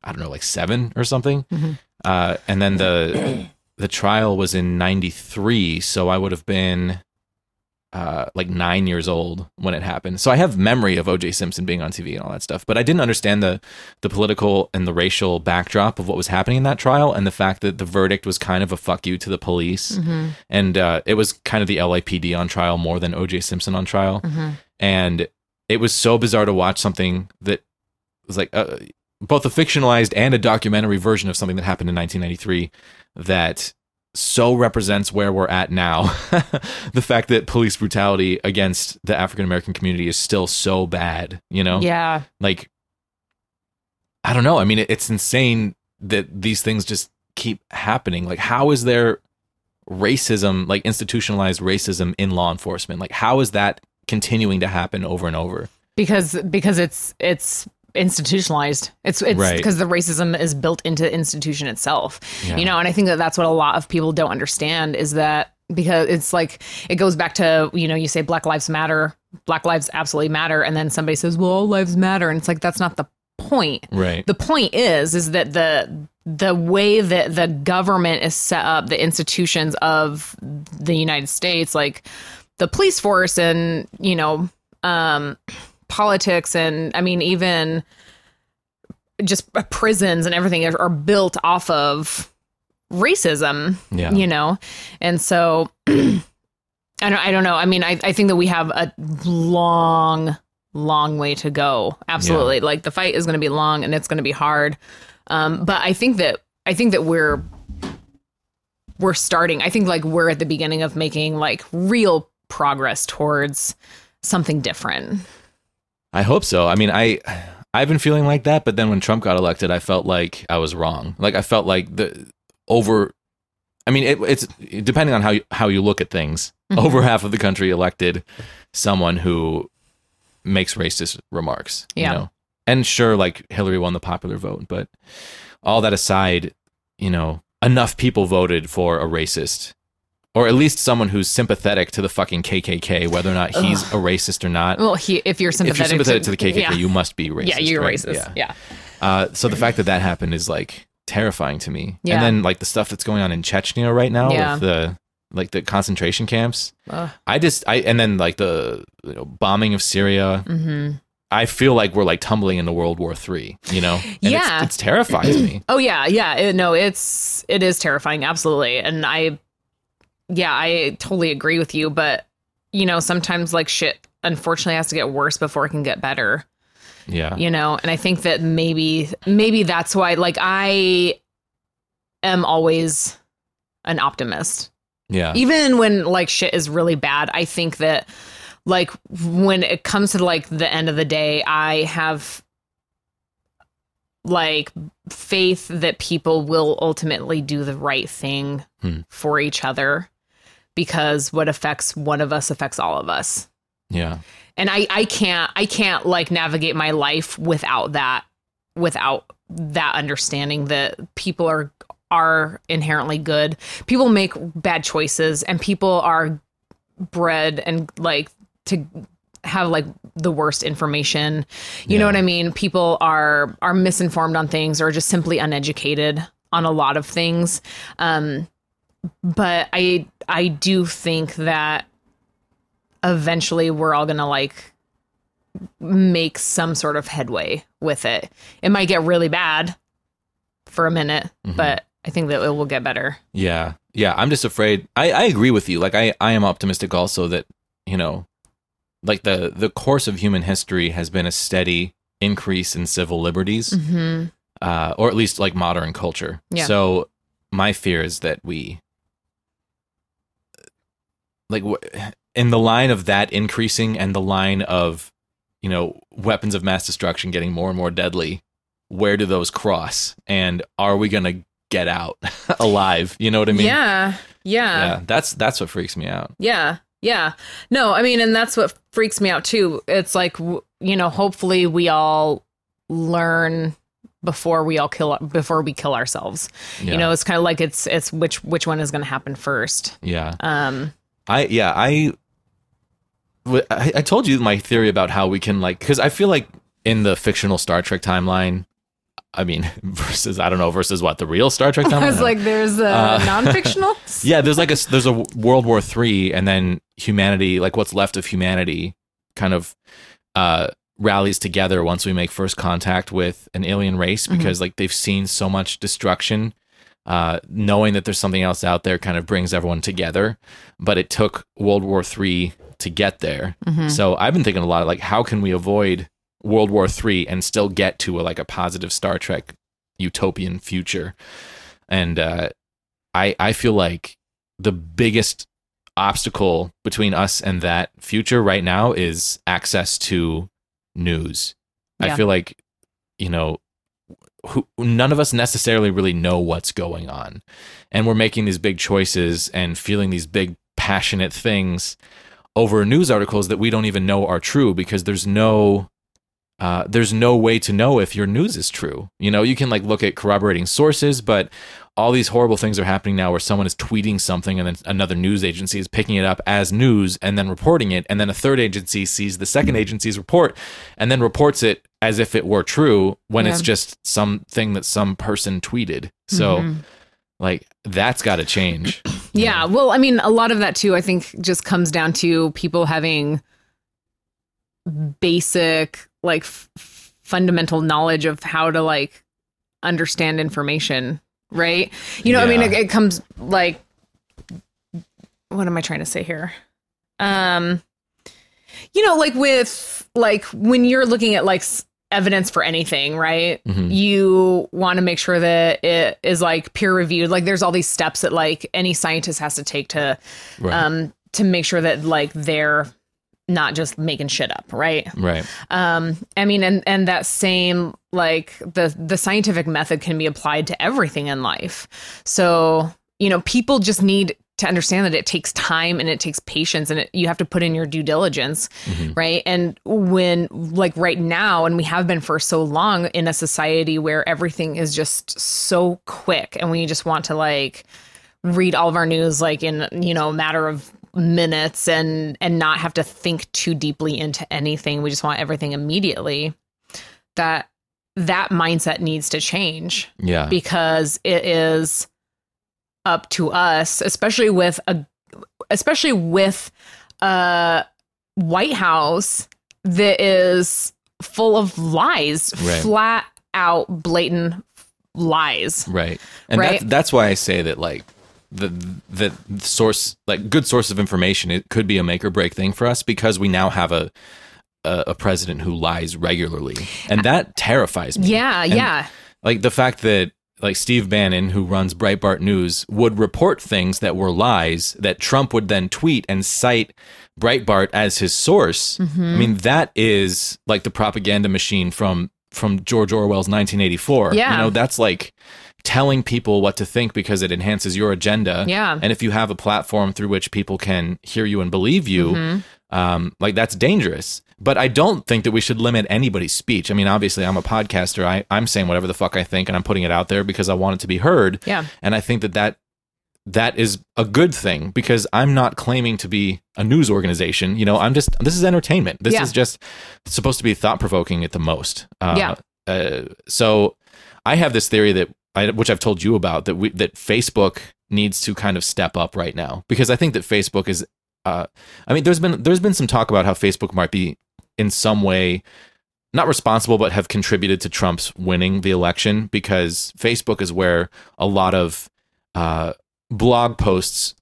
[0.02, 1.44] I don't know, like seven or something.
[1.52, 1.78] Mhm.
[2.04, 7.00] Uh, and then the the trial was in '93, so I would have been
[7.92, 10.20] uh, like nine years old when it happened.
[10.20, 11.32] So I have memory of O.J.
[11.32, 13.60] Simpson being on TV and all that stuff, but I didn't understand the
[14.00, 17.32] the political and the racial backdrop of what was happening in that trial, and the
[17.32, 19.98] fact that the verdict was kind of a fuck you to the police,
[20.48, 23.40] and uh, it was kind of the LAPD on trial more than O.J.
[23.40, 24.20] Simpson on trial,
[24.78, 25.26] and
[25.68, 27.62] it was so bizarre to watch something that
[28.26, 28.76] was like uh,
[29.20, 32.70] both a fictionalized and a documentary version of something that happened in 1993
[33.16, 33.74] that
[34.14, 36.04] so represents where we're at now.
[36.92, 41.62] the fact that police brutality against the African American community is still so bad, you
[41.62, 41.80] know?
[41.80, 42.70] yeah, Like,
[44.24, 44.58] I don't know.
[44.58, 48.26] I mean, it's insane that these things just keep happening.
[48.26, 49.20] Like, how is there
[49.88, 53.00] racism, like institutionalized racism in law enforcement?
[53.00, 55.68] Like, how is that continuing to happen over and over?
[56.00, 58.90] because because it's it's institutionalized.
[59.04, 59.56] It's it's Right.
[59.56, 62.20] because the racism is built into the institution itself.
[62.46, 62.56] Yeah.
[62.56, 65.12] You know, and I think that that's what a lot of people don't understand is
[65.12, 69.14] that because it's like it goes back to you know you say Black Lives Matter,
[69.46, 72.60] Black Lives absolutely matter, and then somebody says, well, all lives matter, and it's like
[72.60, 73.06] that's not the
[73.38, 73.86] point.
[73.90, 74.26] Right.
[74.26, 79.02] the point is is that the the way that the government is set up the
[79.02, 80.36] institutions of
[80.78, 82.06] the united states like
[82.58, 84.50] the police force and you know
[84.82, 85.38] um
[85.90, 87.82] politics and i mean even
[89.22, 92.32] just prisons and everything are, are built off of
[92.92, 94.12] racism Yeah.
[94.12, 94.56] you know
[95.00, 96.22] and so I
[97.02, 98.92] don't, I don't know i mean I, I think that we have a
[99.26, 100.36] long
[100.72, 104.08] long way to go absolutely like the fight is going to be long and it's
[104.08, 104.78] going to be hard
[105.26, 107.42] um, but i think that I think that we're
[108.98, 109.62] we're starting.
[109.62, 113.74] I think like we're at the beginning of making like real progress towards
[114.22, 115.20] something different.
[116.12, 116.66] I hope so.
[116.66, 117.20] I mean, I
[117.72, 120.58] I've been feeling like that, but then when Trump got elected, I felt like I
[120.58, 121.14] was wrong.
[121.18, 122.30] Like I felt like the
[122.68, 123.12] over.
[123.86, 124.46] I mean, it, it's
[124.82, 126.52] depending on how you, how you look at things.
[126.70, 126.86] Mm-hmm.
[126.86, 128.22] Over half of the country elected
[128.72, 129.68] someone who
[130.44, 131.86] makes racist remarks.
[131.94, 132.12] Yeah.
[132.12, 132.30] You know?
[132.66, 134.88] And sure, like Hillary won the popular vote, but
[135.62, 136.54] all that aside,
[136.98, 139.72] you know, enough people voted for a racist.
[140.34, 143.96] Or at least someone who's sympathetic to the fucking KKK, whether or not he's a
[143.96, 146.72] racist or not Well, he, if you're if sympathetic, you're sympathetic to, the KKK, yeah.
[146.72, 147.46] you must be racist.
[147.48, 147.96] yeah, you're right?
[147.98, 148.14] racist.
[148.14, 148.32] Yeah.
[148.36, 148.54] Yeah.
[149.02, 151.98] Uh, so the fact that that happened is like terrifying to me.
[152.04, 152.14] Yeah.
[152.14, 154.52] And then like the stuff that's going on in Chechnya right now Yeah.
[154.52, 154.96] with the
[155.32, 156.72] like the concentration camps.
[156.88, 157.10] Ugh.
[157.26, 160.44] I just I and then like the you know, bombing of Syria.
[160.46, 160.90] hmm
[161.32, 163.56] I feel like we're like tumbling into World War Three.
[163.70, 164.00] You know?
[164.04, 164.58] And Yeah.
[164.62, 165.62] It's, it's terrifying to me.
[165.68, 166.34] Oh yeah, yeah.
[166.36, 168.78] It, no, it's it is terrifying, absolutely.
[168.78, 169.38] And I,
[170.32, 171.90] yeah, I totally agree with you.
[171.90, 172.26] But
[172.72, 176.44] you know, sometimes like shit, unfortunately, has to get worse before it can get better.
[177.06, 177.34] Yeah.
[177.36, 181.20] You know, and I think that maybe maybe that's why like I
[182.22, 183.18] am always
[183.84, 184.70] an optimist.
[185.12, 185.32] Yeah.
[185.34, 188.08] even when like shit is really bad i think that
[188.64, 192.44] like when it comes to like the end of the day i have
[194.24, 194.70] like
[195.08, 199.00] faith that people will ultimately do the right thing Hmm.
[199.08, 200.08] for each other
[200.74, 203.48] because what affects one of us affects all of us.
[203.92, 204.18] Yeah.
[204.56, 208.24] and i i can't i can't like navigate my life without that
[208.76, 211.72] without that understanding that people are
[212.10, 213.56] are inherently good.
[213.86, 216.40] People make bad choices and people are
[216.98, 218.30] bred and like
[218.66, 218.84] to
[219.44, 221.46] have like the worst information.
[221.86, 222.52] You know what i mean?
[222.52, 227.62] People are are misinformed on things or just simply uneducated on a lot of things.
[227.98, 228.48] Um
[229.22, 231.86] but i i do think that
[233.02, 234.72] eventually we're all gonna like
[235.80, 238.30] make some sort of headway with it
[238.62, 239.74] it might get really bad
[240.66, 241.56] for a minute Mhm.
[241.56, 243.74] but i think that it will get better Yeah.
[243.92, 244.14] Yeah.
[244.16, 244.86] I'm just afraid.
[244.94, 245.80] I, I agree with you.
[245.80, 247.44] Like I, I am optimistic also that,
[247.86, 248.24] you know,
[249.02, 253.70] like the the course of human history has been a steady increase in civil liberties.
[253.70, 254.26] mm-hmm.
[254.62, 256.40] uh, or at least like modern culture.
[256.52, 256.66] Yeah.
[256.66, 257.08] So
[257.50, 258.78] my fear is that we,
[261.50, 261.64] like,
[262.34, 265.10] in the line of that increasing and the line of,
[265.62, 268.40] you know, weapons of mass destruction getting more and more deadly,
[268.88, 270.14] where do those cross?
[270.26, 272.18] And are we gonna get out
[272.60, 273.16] alive?
[273.18, 273.66] You know what I mean?
[273.66, 275.00] yeah yeah Yeah.
[275.06, 276.32] That's that's what freaks me out.
[276.38, 276.78] Yeah.
[277.02, 277.32] Yeah.
[277.70, 279.80] No, I mean, and that's what freaks me out too.
[279.88, 280.62] It's like, you
[280.96, 282.44] know, hopefully we all
[282.88, 283.74] learn
[284.22, 286.48] before we all kill before we kill ourselves.
[286.82, 286.92] Yeah.
[286.92, 289.34] You know, it's kind of like it's it's which which one is going to happen
[289.34, 289.98] first.
[290.02, 290.34] Yeah.
[290.40, 290.92] Um
[291.30, 292.12] I yeah I,
[293.46, 296.48] I I told you my theory about how we can like because I feel like
[296.84, 298.64] in the fictional Star Trek timeline,
[299.34, 302.02] I mean versus I don't know versus what the real Star Trek timeline.
[302.02, 303.96] I was like there's a Uh, non-fictional?
[304.22, 308.16] yeah, there's like a there's a World War Three, and then humanity, like what's left
[308.16, 308.94] of humanity,
[309.36, 309.74] kind of
[310.34, 314.36] uh, rallies together once we make first contact with an alien race Mhm.
[314.38, 316.52] because like they've seen so much destruction.
[317.06, 320.38] Uh, knowing that there's something else out there kind of brings everyone together,
[320.78, 323.56] but it took World War III to get there.
[323.66, 323.90] Mhm.
[323.90, 326.08] So I've been thinking a lot of like how can we avoid
[326.42, 329.54] World War III and still get to a, like a positive Star Trek
[329.98, 331.14] utopian future,
[331.88, 332.50] and uh,
[333.14, 334.16] I I feel like
[334.58, 335.46] the biggest
[335.96, 340.48] obstacle between us and that future right now is access to
[340.94, 341.54] news.
[341.98, 342.56] I feel like
[343.18, 343.58] you know
[344.48, 347.42] who, none of us necessarily really know what's going on,
[347.92, 351.96] and we're making these big choices and feeling these big passionate things
[352.56, 355.90] over news articles that we don't even know are true because there's no
[356.60, 359.08] uh, there's no way to know if your news is true.
[359.18, 361.48] You know, you can like look at corroborating sources, but
[361.96, 365.14] all these horrible things are happening now where someone is tweeting something and then another
[365.14, 368.06] news agency is picking it up as news and then reporting it.
[368.08, 370.56] And then a third agency sees the second agency's report
[370.96, 375.16] and then reports it as if it were true when it's just something that some
[375.16, 376.10] person tweeted.
[376.28, 376.76] So, Mhm.
[377.38, 379.02] like, that's got to change.
[379.32, 379.64] Yeah.
[379.66, 382.84] Well, I mean, a lot of that too, I think, just comes down to people
[382.86, 383.40] having
[385.20, 386.68] basic, like, f-
[387.22, 389.24] fundamental knowledge of how to, like,
[389.82, 391.92] understand information, right?
[392.24, 393.80] You know, I mean, it, it comes like,
[395.48, 396.52] what am I trying to say here?
[397.18, 397.82] Um,
[398.94, 401.62] you know, like with, like, when you're looking at, like,
[402.12, 403.62] evidence for anything, right?
[403.64, 403.94] Mhm.
[403.94, 407.30] You want to make sure that it is like peer reviewed.
[407.30, 410.18] Like there's all these steps that like any scientist has to take to
[410.58, 410.74] Right.
[410.74, 412.88] um to make sure that like they're
[413.50, 415.06] not just making shit up, right?
[415.16, 415.44] right.
[415.70, 420.66] Um I mean and and that same like the the scientific method can be applied
[420.68, 421.86] to everything in life.
[422.24, 426.38] So, you know, people just need to understand that it takes time and it takes
[426.40, 429.16] patience and it, you have to put in your due diligence Mhm.
[429.16, 433.32] right and when like right now and we have been for so long in a
[433.32, 437.84] society where everything is just so quick and we just want to like
[438.44, 442.58] read all of our news like in you know a matter of minutes and and
[442.58, 446.54] not have to think too deeply into anything we just want everything immediately
[447.36, 447.68] that
[448.16, 450.46] that mindset needs to change Yeah.
[450.46, 452.06] because it is
[453.06, 455.06] up to us, especially with a
[455.70, 456.70] especially with
[457.22, 457.84] a
[458.34, 459.48] White House
[459.84, 460.92] that is
[461.22, 462.82] full of lies, Right.
[462.82, 464.64] flat out blatant
[465.14, 465.86] lies.
[465.88, 466.20] Right.
[466.48, 466.72] And Right.
[466.80, 468.04] That's, that's why I say that like
[468.52, 468.68] the
[469.08, 472.72] the source like good source of information it could be a make or break thing
[472.72, 474.10] for us because we now have a
[474.84, 476.76] a, a president who lies regularly.
[477.08, 478.28] And that terrifies me.
[478.28, 479.06] Yeah, And, yeah.
[479.42, 484.16] Like the fact that like Steve Bannon who runs Breitbart News would report things that
[484.16, 486.92] were lies that Trump would then tweet and cite
[487.40, 488.98] Breitbart as his source.
[488.98, 489.22] Mm-hmm.
[489.22, 494.34] I mean that is like the propaganda machine from from George Orwell's 1984.
[494.34, 494.50] Yeah.
[494.50, 495.32] You know, that's like
[495.82, 498.64] telling people what to think because it enhances your agenda.
[498.68, 498.98] Yeah.
[499.00, 502.28] And if you have a platform through which people can hear you and believe you,
[502.32, 502.62] Mhm.
[502.90, 504.42] um, like that's dangerous.
[504.62, 506.90] But I don't think that we should limit anybody's speech.
[506.90, 508.24] I mean, obviously, I'm a podcaster.
[508.24, 510.68] I, I'm saying whatever the fuck I think, and I'm putting it out there because
[510.68, 511.62] I want it to be heard.
[511.66, 511.84] Yeah.
[512.02, 512.76] And I think that that
[513.46, 517.78] that is a good thing because I'm not claiming to be a news organization.
[517.78, 519.22] You know, I'm just this is entertainment.
[519.22, 519.42] This Yeah.
[519.42, 519.78] is just
[520.26, 522.06] supposed to be thought provoking at the most.
[522.20, 522.54] Uh, Yeah.
[522.86, 523.96] Uh, so
[524.44, 527.78] I have this theory that I, which I've told you about that we, that Facebook
[528.08, 531.06] needs to kind of step up right now because I think that Facebook is.
[531.44, 531.66] Uh,
[532.06, 534.36] I mean, there's been there's been some talk about how Facebook might be
[534.76, 535.62] in some way
[536.32, 541.46] not responsible but have contributed to Trump's winning the election because Facebook is where a
[541.46, 542.08] lot of
[542.54, 542.92] uh,
[543.30, 544.34] blog posts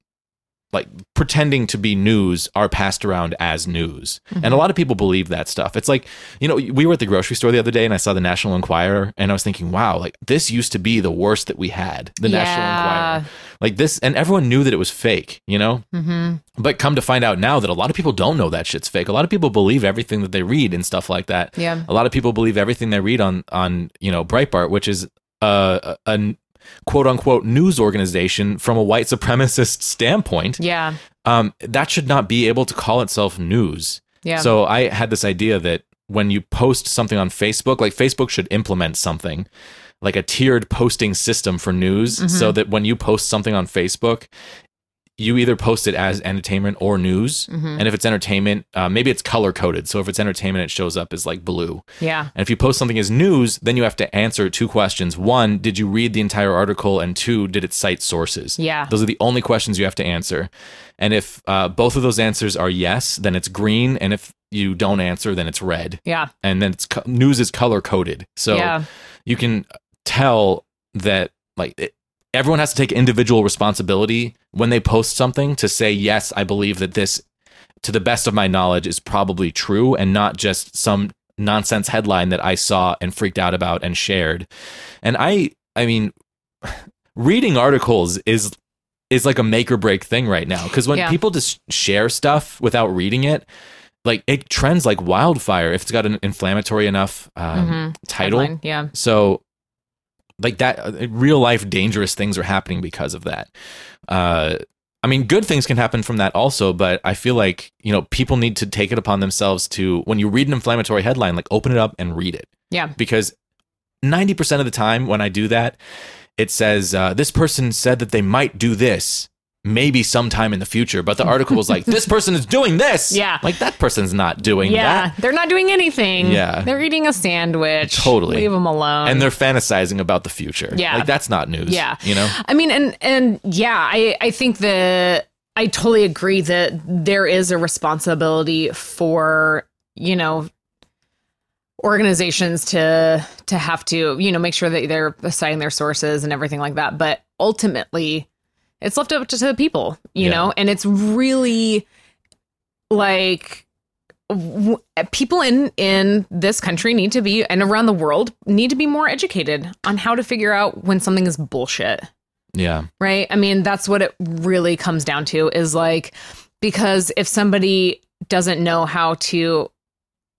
[0.72, 4.94] like pretending to be news are passed around as news and a lot of people
[4.94, 6.06] believe that stuff it's like
[6.40, 8.20] you know we were at the grocery store the other day and i saw the
[8.20, 11.58] national enquirer and i was thinking wow like this used to be the worst that
[11.58, 13.16] we had the national Yeah.
[13.16, 16.36] enquirer like this and everyone knew that it was fake you know Mm-hmm.
[16.62, 18.88] but come to find out now that a lot of people don't know that shit's
[18.88, 19.08] fake.
[19.08, 21.56] A lot of people believe everything that they read and stuff like that.
[21.56, 21.82] Yeah.
[21.88, 25.08] A lot of people believe everything they read on on you know Breitbart, which is
[25.42, 26.36] a, a, a
[26.86, 30.58] quote unquote news organization from a white supremacist standpoint.
[30.60, 30.94] Yeah.
[31.24, 34.00] Um, that should not be able to call itself news.
[34.22, 34.38] Yeah.
[34.40, 38.48] So I had this idea that when you post something on Facebook, like Facebook should
[38.50, 39.46] implement something
[40.00, 42.28] like a tiered posting system for news Mm-hmm.
[42.28, 44.26] so that when you post something on Facebook,
[45.20, 47.46] you either post it as entertainment or news.
[47.48, 47.66] Mm-hmm.
[47.80, 49.88] And if it's entertainment, uh, maybe it's color coded.
[49.88, 51.82] So if it's entertainment, it shows up as like blue.
[52.00, 52.28] yeah.
[52.36, 55.18] And if you post something as news, then you have to answer two questions.
[55.18, 57.00] One, did you read the entire article?
[57.00, 58.58] And two, did it cite sources?
[58.60, 58.86] Yeah.
[58.88, 60.50] Those are the only questions you have to answer.
[61.00, 63.96] And if uh, both of those answers are yes, then it's green.
[63.96, 66.00] And if you don't answer, then it's red.
[66.04, 66.28] Yeah.
[66.44, 68.24] And then it's co- news is color coded.
[68.36, 68.84] So Yeah.
[69.24, 69.66] you can
[70.04, 71.92] tell that like it,
[72.34, 76.78] everyone has to take individual responsibility when they post something to say yes i believe
[76.78, 77.22] that this
[77.82, 82.28] to the best of my knowledge is probably true and not just some nonsense headline
[82.28, 84.46] that i saw and freaked out about and shared
[85.02, 86.12] and i i mean
[87.16, 88.52] reading articles is
[89.10, 91.08] is like a make or break thing right now because when Yeah.
[91.10, 93.46] people just share stuff without reading it
[94.04, 97.94] like it trends like wildfire if it's got an inflammatory enough um, Mhm.
[98.06, 98.60] title Headline.
[98.62, 98.88] Yeah.
[98.92, 99.42] so,
[100.40, 103.48] like that, uh, real life dangerous things are happening because of that.
[104.06, 104.56] Uh,
[105.02, 108.02] I mean, good things can happen from that also, but I feel like you know
[108.02, 111.48] people need to take it upon themselves to when you read an inflammatory headline, like
[111.50, 112.88] open it up and read it Yeah.
[112.96, 113.34] because
[114.02, 115.76] ninety percent of the time when I do that,
[116.36, 119.28] it says uh, this person said that they might do this.
[119.64, 123.12] Maybe sometime in the future, but the article was like, "This person is doing this."
[123.16, 123.38] Yeah.
[123.42, 125.08] like that person's not doing Yeah.
[125.08, 125.16] that.
[125.18, 126.30] They're not doing anything.
[126.30, 126.62] Yeah.
[126.62, 127.96] They're eating a sandwich.
[127.96, 128.36] Totally.
[128.36, 129.08] Leave them alone.
[129.08, 130.72] and they're fantasizing about the future.
[130.76, 130.96] Yeah.
[130.98, 131.70] like that's not news.
[131.70, 131.96] Yeah.
[132.02, 132.28] you know.
[132.46, 137.50] I mean, and and yeah, I I think that I totally agree that there is
[137.50, 139.66] a responsibility for
[139.96, 140.48] you know
[141.84, 146.32] organizations to to have to you know make sure that they're citing their sources and
[146.32, 146.96] everything like that.
[146.96, 148.28] But ultimately,
[148.80, 150.30] it's left up to the people, you Yeah.
[150.30, 151.86] know, and it's really
[152.90, 153.66] like
[154.28, 154.78] w-
[155.12, 158.86] people in in this country need to be and around the world need to be
[158.86, 162.00] more educated on how to figure out when something is bullshit
[162.54, 162.84] Yeah.
[163.00, 166.12] right i mean that's what it really comes down to is like
[166.62, 169.70] because if somebody doesn't know how to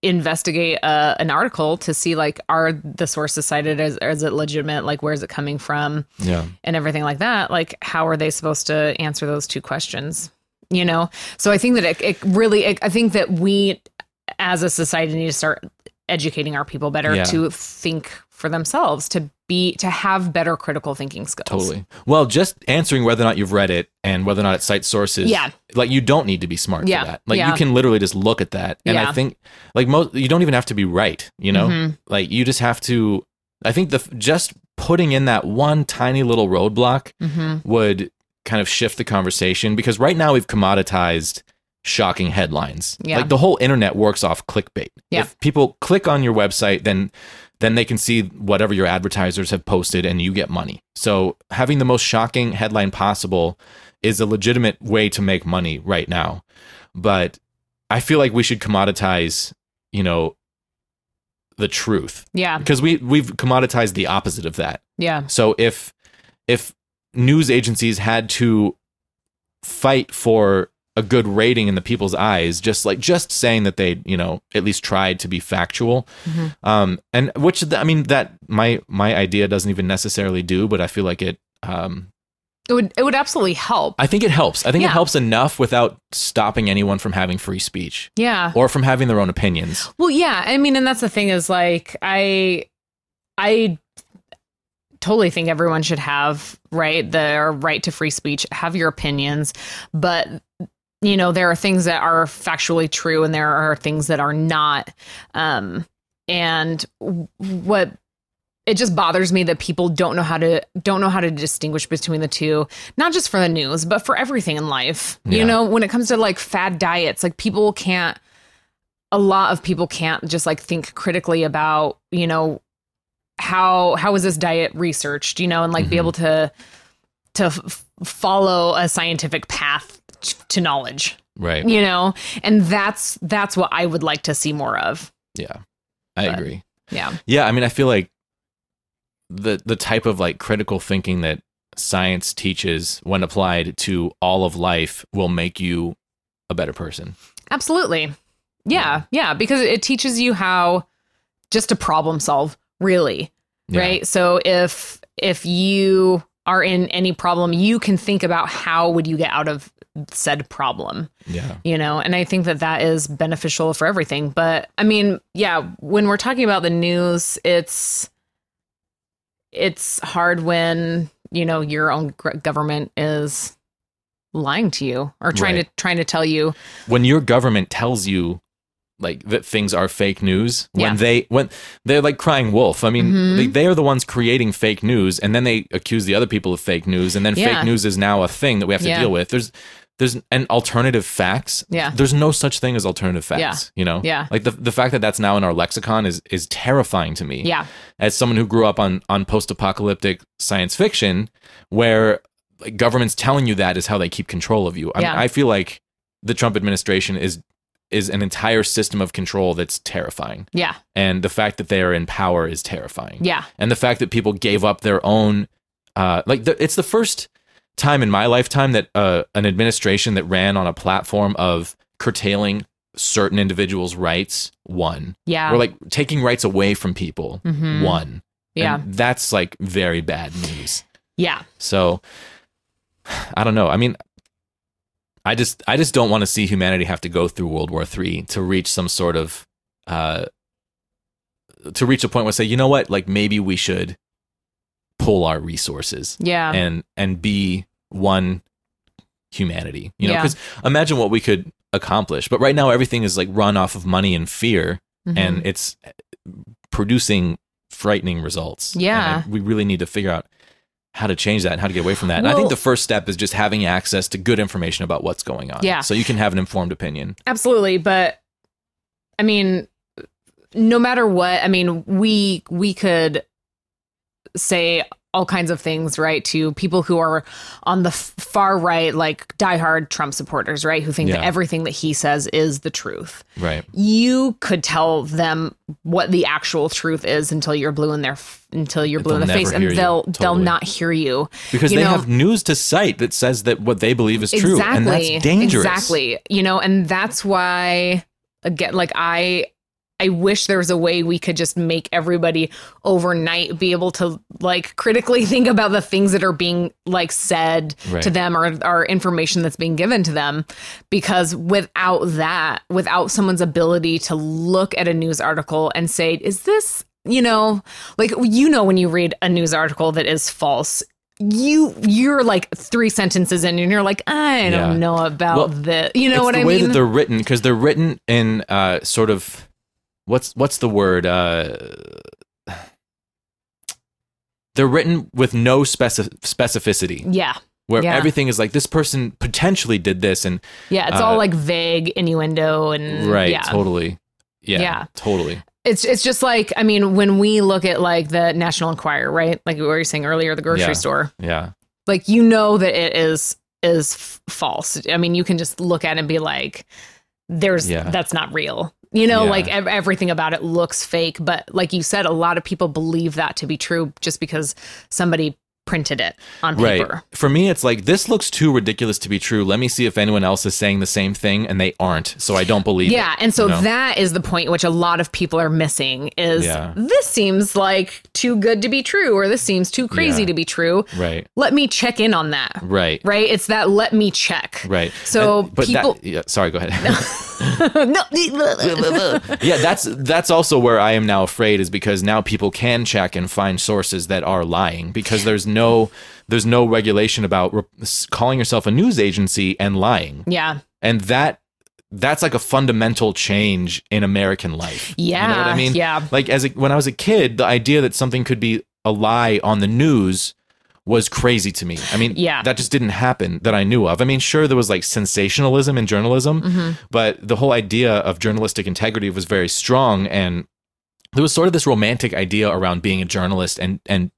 [0.02, 4.86] investigate uh, an article to see like are the sources cited as is it legitimate?
[4.86, 6.06] Like where's it coming from?
[6.20, 6.46] Yeah.
[6.64, 7.52] and everything like that.
[7.52, 10.32] Like how are they supposed to answer those two questions?
[10.70, 11.10] You know?
[11.38, 13.82] So i think that it, it really it, i think that we
[14.38, 15.66] as a society need to start
[16.08, 17.24] educating our people better Yeah.
[17.26, 21.86] to think for themselves to be to have better critical thinking skills Totally.
[22.06, 24.88] Well, just answering whether or not you've read it and whether or not it cites
[24.88, 25.30] sources.
[25.30, 25.50] Yeah.
[25.76, 27.02] Like you don't need to be smart Yeah.
[27.02, 27.22] for that.
[27.28, 27.50] Like Yeah.
[27.52, 28.80] you can literally just look at that.
[28.86, 29.10] And Yeah.
[29.10, 29.36] I think
[29.76, 31.68] like most you don't even have to be right, you know?
[31.68, 31.98] Mhm.
[32.08, 33.26] Like you just have to
[33.66, 37.66] I think the just putting in that one tiny little roadblock Mhm.
[37.66, 38.12] would
[38.46, 41.42] kind of shift the conversation because right now we've commoditized
[41.84, 42.98] shocking headlines.
[43.04, 43.18] Yeah.
[43.18, 44.90] Like the whole internet works off clickbait.
[45.12, 45.22] Yeah.
[45.22, 47.12] If people click on your website, then
[47.60, 50.82] then they can see whatever your advertisers have posted and you get money.
[50.96, 53.60] So having the most shocking headline possible
[54.02, 56.44] is a legitimate way to make money right now.
[56.96, 57.38] But
[57.90, 59.54] I feel like we should commoditize,
[59.92, 60.36] you know,
[61.58, 64.82] the truth yeah because we we've commoditized the opposite of that.
[64.98, 65.94] yeah So if
[66.48, 66.74] if
[67.14, 68.78] news agencies had to
[69.64, 74.02] fight for a good rating in the people's eyes, just like just saying that they,
[74.06, 76.56] you know, at least tried to be factual, Mhm.
[76.64, 80.88] um, and which I mean that my my idea doesn't even necessarily do, but I
[80.88, 81.40] feel like it.
[81.64, 82.12] Um,
[82.70, 84.64] it would it would absolutely help I think it helps.
[84.64, 84.90] I think Yeah.
[84.90, 89.20] it helps enough without stopping anyone from having free speech yeah or from having their
[89.20, 89.90] own opinions.
[89.98, 92.66] Well, yeah, I mean, and that's the thing is like I,
[93.40, 93.80] I
[95.02, 99.54] totally think everyone should have right their right to free speech, have your opinions,
[99.94, 100.28] but
[101.02, 104.34] you know there are things that are factually true and there are things that are
[104.34, 104.94] not.
[105.34, 105.86] Um,
[106.28, 106.86] and
[107.38, 107.92] what
[108.68, 111.88] it just bothers me that people don't know how to don't know how to distinguish
[111.88, 115.40] between the two not just for the news but for everything in life Yeah.
[115.40, 118.16] you know when it comes to like fad diets like people can't
[119.12, 122.62] a lot of people can't just like think critically about you know
[123.40, 126.00] how how is this diet researched you know and like be Mhm.
[126.00, 126.52] able to
[127.36, 131.68] to f- follow a scientific path t- to knowledge Right.
[131.68, 135.58] you know and that's that's what i would like to see more of Yeah.
[136.18, 136.64] I But- agree.
[136.92, 138.10] yeah Yeah, I mean, I feel like
[139.30, 141.42] the the type of like critical thinking that
[141.76, 145.96] science teaches when applied to all of life will make you
[146.50, 147.16] a better person.
[147.52, 148.12] absolutely
[148.66, 150.84] yeah yeah because it teaches you how
[151.52, 153.32] just to problem solve really
[153.70, 153.80] Yeah.
[153.82, 159.06] right so if if you are in any problem you can think about how would
[159.08, 159.72] you get out of
[160.12, 161.58] said problem Yeah.
[161.64, 165.64] you know and i think that that is beneficial for everything but i mean yeah
[165.80, 168.10] when we're talking about the news it's
[169.52, 173.58] it's hard when you know your own government is
[174.34, 175.66] lying to you or trying Right.
[175.66, 176.54] to trying to tell you
[176.88, 178.42] When your government tells you
[179.00, 180.98] like that things are fake news when Yeah.
[180.98, 181.50] they when
[181.86, 183.38] they're like crying wolf i mean Mhm.
[183.38, 186.54] they, they are the ones creating fake news and then they accuse the other people
[186.54, 187.56] of fake news and then Yeah.
[187.56, 189.00] fake news is now a thing that we have to Yeah.
[189.02, 189.52] deal with there's
[190.00, 191.92] there's an alternative facts Yeah.
[191.94, 193.40] there's no such thing as alternative facts
[193.76, 193.80] Yeah.
[193.80, 194.28] you know Yeah.
[194.32, 197.42] like the, the fact that that's now in our lexicon is is terrifying to me
[197.44, 197.66] yeah
[198.00, 201.30] as someone who grew up on on post-apocalyptic science fiction
[201.70, 202.22] where
[202.62, 205.28] like, governments telling you that is how they keep control of you I, mean, I
[205.28, 205.82] feel like
[206.24, 207.40] the trump administration is
[207.92, 210.48] is an entire system of control that's terrifying.
[210.54, 210.76] Yeah.
[210.96, 213.20] And the fact that they are in power is terrifying.
[213.22, 213.44] Yeah.
[213.58, 215.48] And the fact that people gave up their own
[215.96, 217.28] uh like the, it's the first
[217.76, 222.66] time in my lifetime that uh, an administration that ran on a platform of curtailing
[222.96, 225.16] certain individuals rights won.
[225.26, 225.52] Yeah.
[225.54, 227.84] Or like taking rights away from people Mhm.
[227.84, 228.22] won.
[228.56, 228.76] Yeah.
[228.82, 230.84] and that's like very bad news.
[231.18, 231.44] Yeah.
[231.58, 232.02] So
[233.38, 233.68] i don't know.
[233.70, 233.96] I mean
[235.30, 237.86] i just i just don't want to see humanity have to go through world war
[237.86, 239.46] three to reach some sort of
[239.88, 240.26] uh
[241.74, 243.96] to reach a point where say you know what like maybe we should
[244.98, 248.42] pull our resources yeah and and be one
[249.32, 250.22] humanity you know Yeah.
[250.24, 253.86] because imagine what we could accomplish but right now everything is like run off of
[253.86, 255.18] money and fear Mhm.
[255.18, 255.78] and it's
[256.72, 257.38] producing
[257.72, 258.74] frightening results.
[258.74, 259.24] And Yeah.
[259.30, 260.26] We really need to figure out
[260.94, 262.18] how to change that and how to get away from that.
[262.18, 265.24] and I think the first step is just having access to good information about what's
[265.24, 265.60] going on.
[265.64, 265.82] Yeah.
[265.82, 267.16] So you can have an informed opinion.
[267.28, 268.22] absolutely but
[269.18, 269.68] i mean
[270.56, 273.24] no matter what i mean we we could
[274.36, 276.24] say all kinds of things, right?
[276.26, 277.24] To people who are
[277.64, 280.84] on the far right, like diehard Trump supporters, right?
[280.84, 283.24] Who think that everything that he says is the truth.
[283.40, 283.66] Right.
[283.74, 288.18] You could tell them what the actual truth is until you're blue in their
[288.52, 291.86] until you're blue in the face, and they'll they'll not hear you Because You they
[291.86, 294.62] know- have news to cite that says that what they believe is true.
[294.62, 295.66] And that's dangerous.
[295.66, 296.20] Exactly.
[296.30, 298.06] You know, and that's why
[298.44, 299.48] again like I
[300.00, 302.50] I wish there was a way we could just make everybody
[302.86, 307.76] overnight be able to like critically think about the things that are being like said
[307.90, 308.02] Right.
[308.04, 310.46] to them or or information that's being given to them
[310.90, 316.44] because without that without someone's ability to look at a news article and say is
[316.44, 317.62] this you know
[317.98, 320.82] like you know when you read a news article that is false
[321.20, 325.92] you you're like three sentences in and you're like I don't know about Well, this.
[325.94, 326.68] You know it's what the I way mean?
[326.68, 329.46] that they're written because they're written in uh, sort of
[330.10, 331.56] what's what's the word uh,
[334.56, 337.36] they're written with no specif- specificity yeah,
[337.68, 337.96] where Yeah.
[337.96, 340.88] everything is like this person potentially did this and yeah.
[340.90, 343.98] It's Uh, all like vague innuendo and right Yeah, totally
[344.42, 344.86] yeah, Yeah.
[344.96, 349.12] totally it's it's just like I mean when we look at like the National Enquirer,
[349.12, 349.40] right?
[349.46, 350.74] Like we were saying earlier, the grocery Yeah.
[350.74, 351.12] store.
[351.20, 351.52] yeah
[351.88, 354.82] Like you know that it is is f- false.
[354.90, 356.66] I mean, you can just look at it and be like,
[357.28, 357.90] "There's Yeah.
[357.92, 359.30] that's not real." You know, Yeah.
[359.30, 361.18] like ev- everything about it looks fake.
[361.20, 364.56] But like you said, a lot of people believe that to be true just because
[364.90, 367.04] somebody printed it on right paper.
[367.12, 370.00] for me it's like this looks too ridiculous to be true let me see if
[370.00, 373.14] anyone else is saying the same thing and they aren't so i don't believe Yeah,
[373.14, 373.62] it, and so you know?
[373.62, 376.74] that is the point which a lot of people are missing is Yeah.
[376.76, 380.28] this seems like too good to be true or this seems too crazy Yeah.
[380.30, 380.86] to be true.
[380.98, 382.54] right Let me check in on that.
[382.64, 383.30] right Right?
[383.30, 384.66] It's that let me check.
[384.68, 386.72] right So And- but people that, yeah, sorry go ahead
[389.42, 393.16] yeah, that's that's also where I am now afraid is because now people can check
[393.16, 395.92] and find sources that are lying because there's no
[396.28, 397.64] there's no regulation about re-
[398.12, 400.24] calling yourself a news agency and lying.
[400.28, 400.60] Yeah.
[400.82, 401.42] And that
[401.92, 404.94] that's like a fundamental change in American life.
[404.98, 405.24] Yeah.
[405.24, 405.74] You know what I mean?
[405.74, 406.06] Yeah.
[406.12, 408.92] Like as a, when I was a kid, the idea that something could be a
[408.92, 410.36] lie on the news
[410.94, 411.78] was crazy to me.
[411.94, 412.42] I mean, Yeah.
[412.44, 414.02] that just didn't happen that I knew of.
[414.02, 416.72] I mean, sure there was like sensationalism in journalism, Mm-hmm.
[416.90, 420.46] but the whole idea of journalistic integrity was very strong and
[421.14, 424.12] there was sort of this romantic idea around being a journalist and and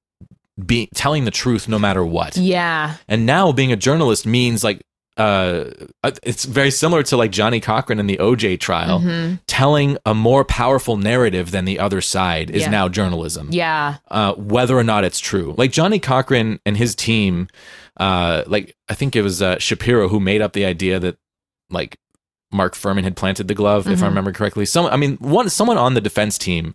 [0.66, 2.38] being telling the truth no matter what.
[2.38, 2.96] Yeah.
[3.08, 4.80] And now being a journalist means like
[5.18, 5.66] uh
[6.24, 9.00] it's very similar to like Johnnie Cochran in the OJ trial.
[9.02, 9.36] Mm-hmm.
[9.48, 12.70] Telling a more powerful narrative than the other side is Yeah.
[12.70, 13.50] now journalism.
[13.52, 13.98] Yeah.
[14.10, 15.54] Uh, whether or not it's true.
[15.58, 17.48] Like Johnnie Cochran and his team,
[17.98, 21.18] uh, like I think it was uh, Shapiro who made up the idea that
[21.70, 21.98] like
[22.54, 24.10] Mark Fuhrman had planted the glove, if I Mhm.
[24.10, 24.66] remember correctly.
[24.66, 26.74] Some, I mean, one someone on the defense team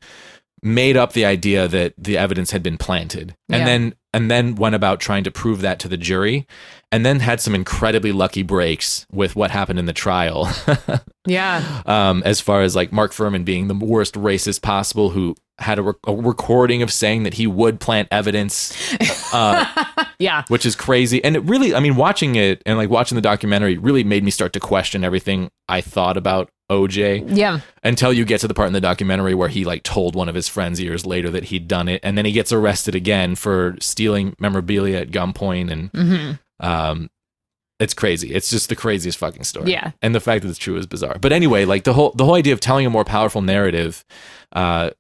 [0.63, 3.65] made up the idea that the evidence had been planted, and Yeah.
[3.67, 6.47] then and then went about trying to prove that to the jury,
[6.91, 10.51] and then had some incredibly lucky breaks with what happened in the trial.
[11.29, 11.83] Yeah.
[11.87, 15.83] um, as far as like Mark Fuhrman being the worst racist possible, who had a,
[15.83, 18.73] rec- a recording of saying that he would plant evidence,
[19.35, 19.65] uh,
[20.21, 20.45] Yeah.
[20.47, 21.25] which is crazy.
[21.25, 24.31] And it really, I mean, watching it and like watching the documentary really made me
[24.31, 27.61] start to question everything I thought about OJ Yeah.
[27.85, 30.35] until you get to the part in the documentary where he like told one of
[30.35, 33.77] his friends years later that he'd done it, and then he gets arrested again for
[33.81, 36.33] stealing memorabilia at gunpoint, and hmm
[36.67, 37.09] um,
[37.79, 38.33] it's crazy.
[38.35, 39.71] It's just the craziest fucking story.
[39.71, 39.91] Yeah.
[40.01, 41.19] And the fact that it's true is bizarre.
[41.21, 44.03] But anyway, like the whole the whole idea of telling a more powerful narrative,
[44.53, 44.91] uh,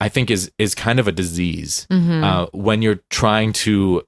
[0.00, 1.86] I think is is kind of a disease.
[1.90, 4.02] hmm Uh, when you're trying to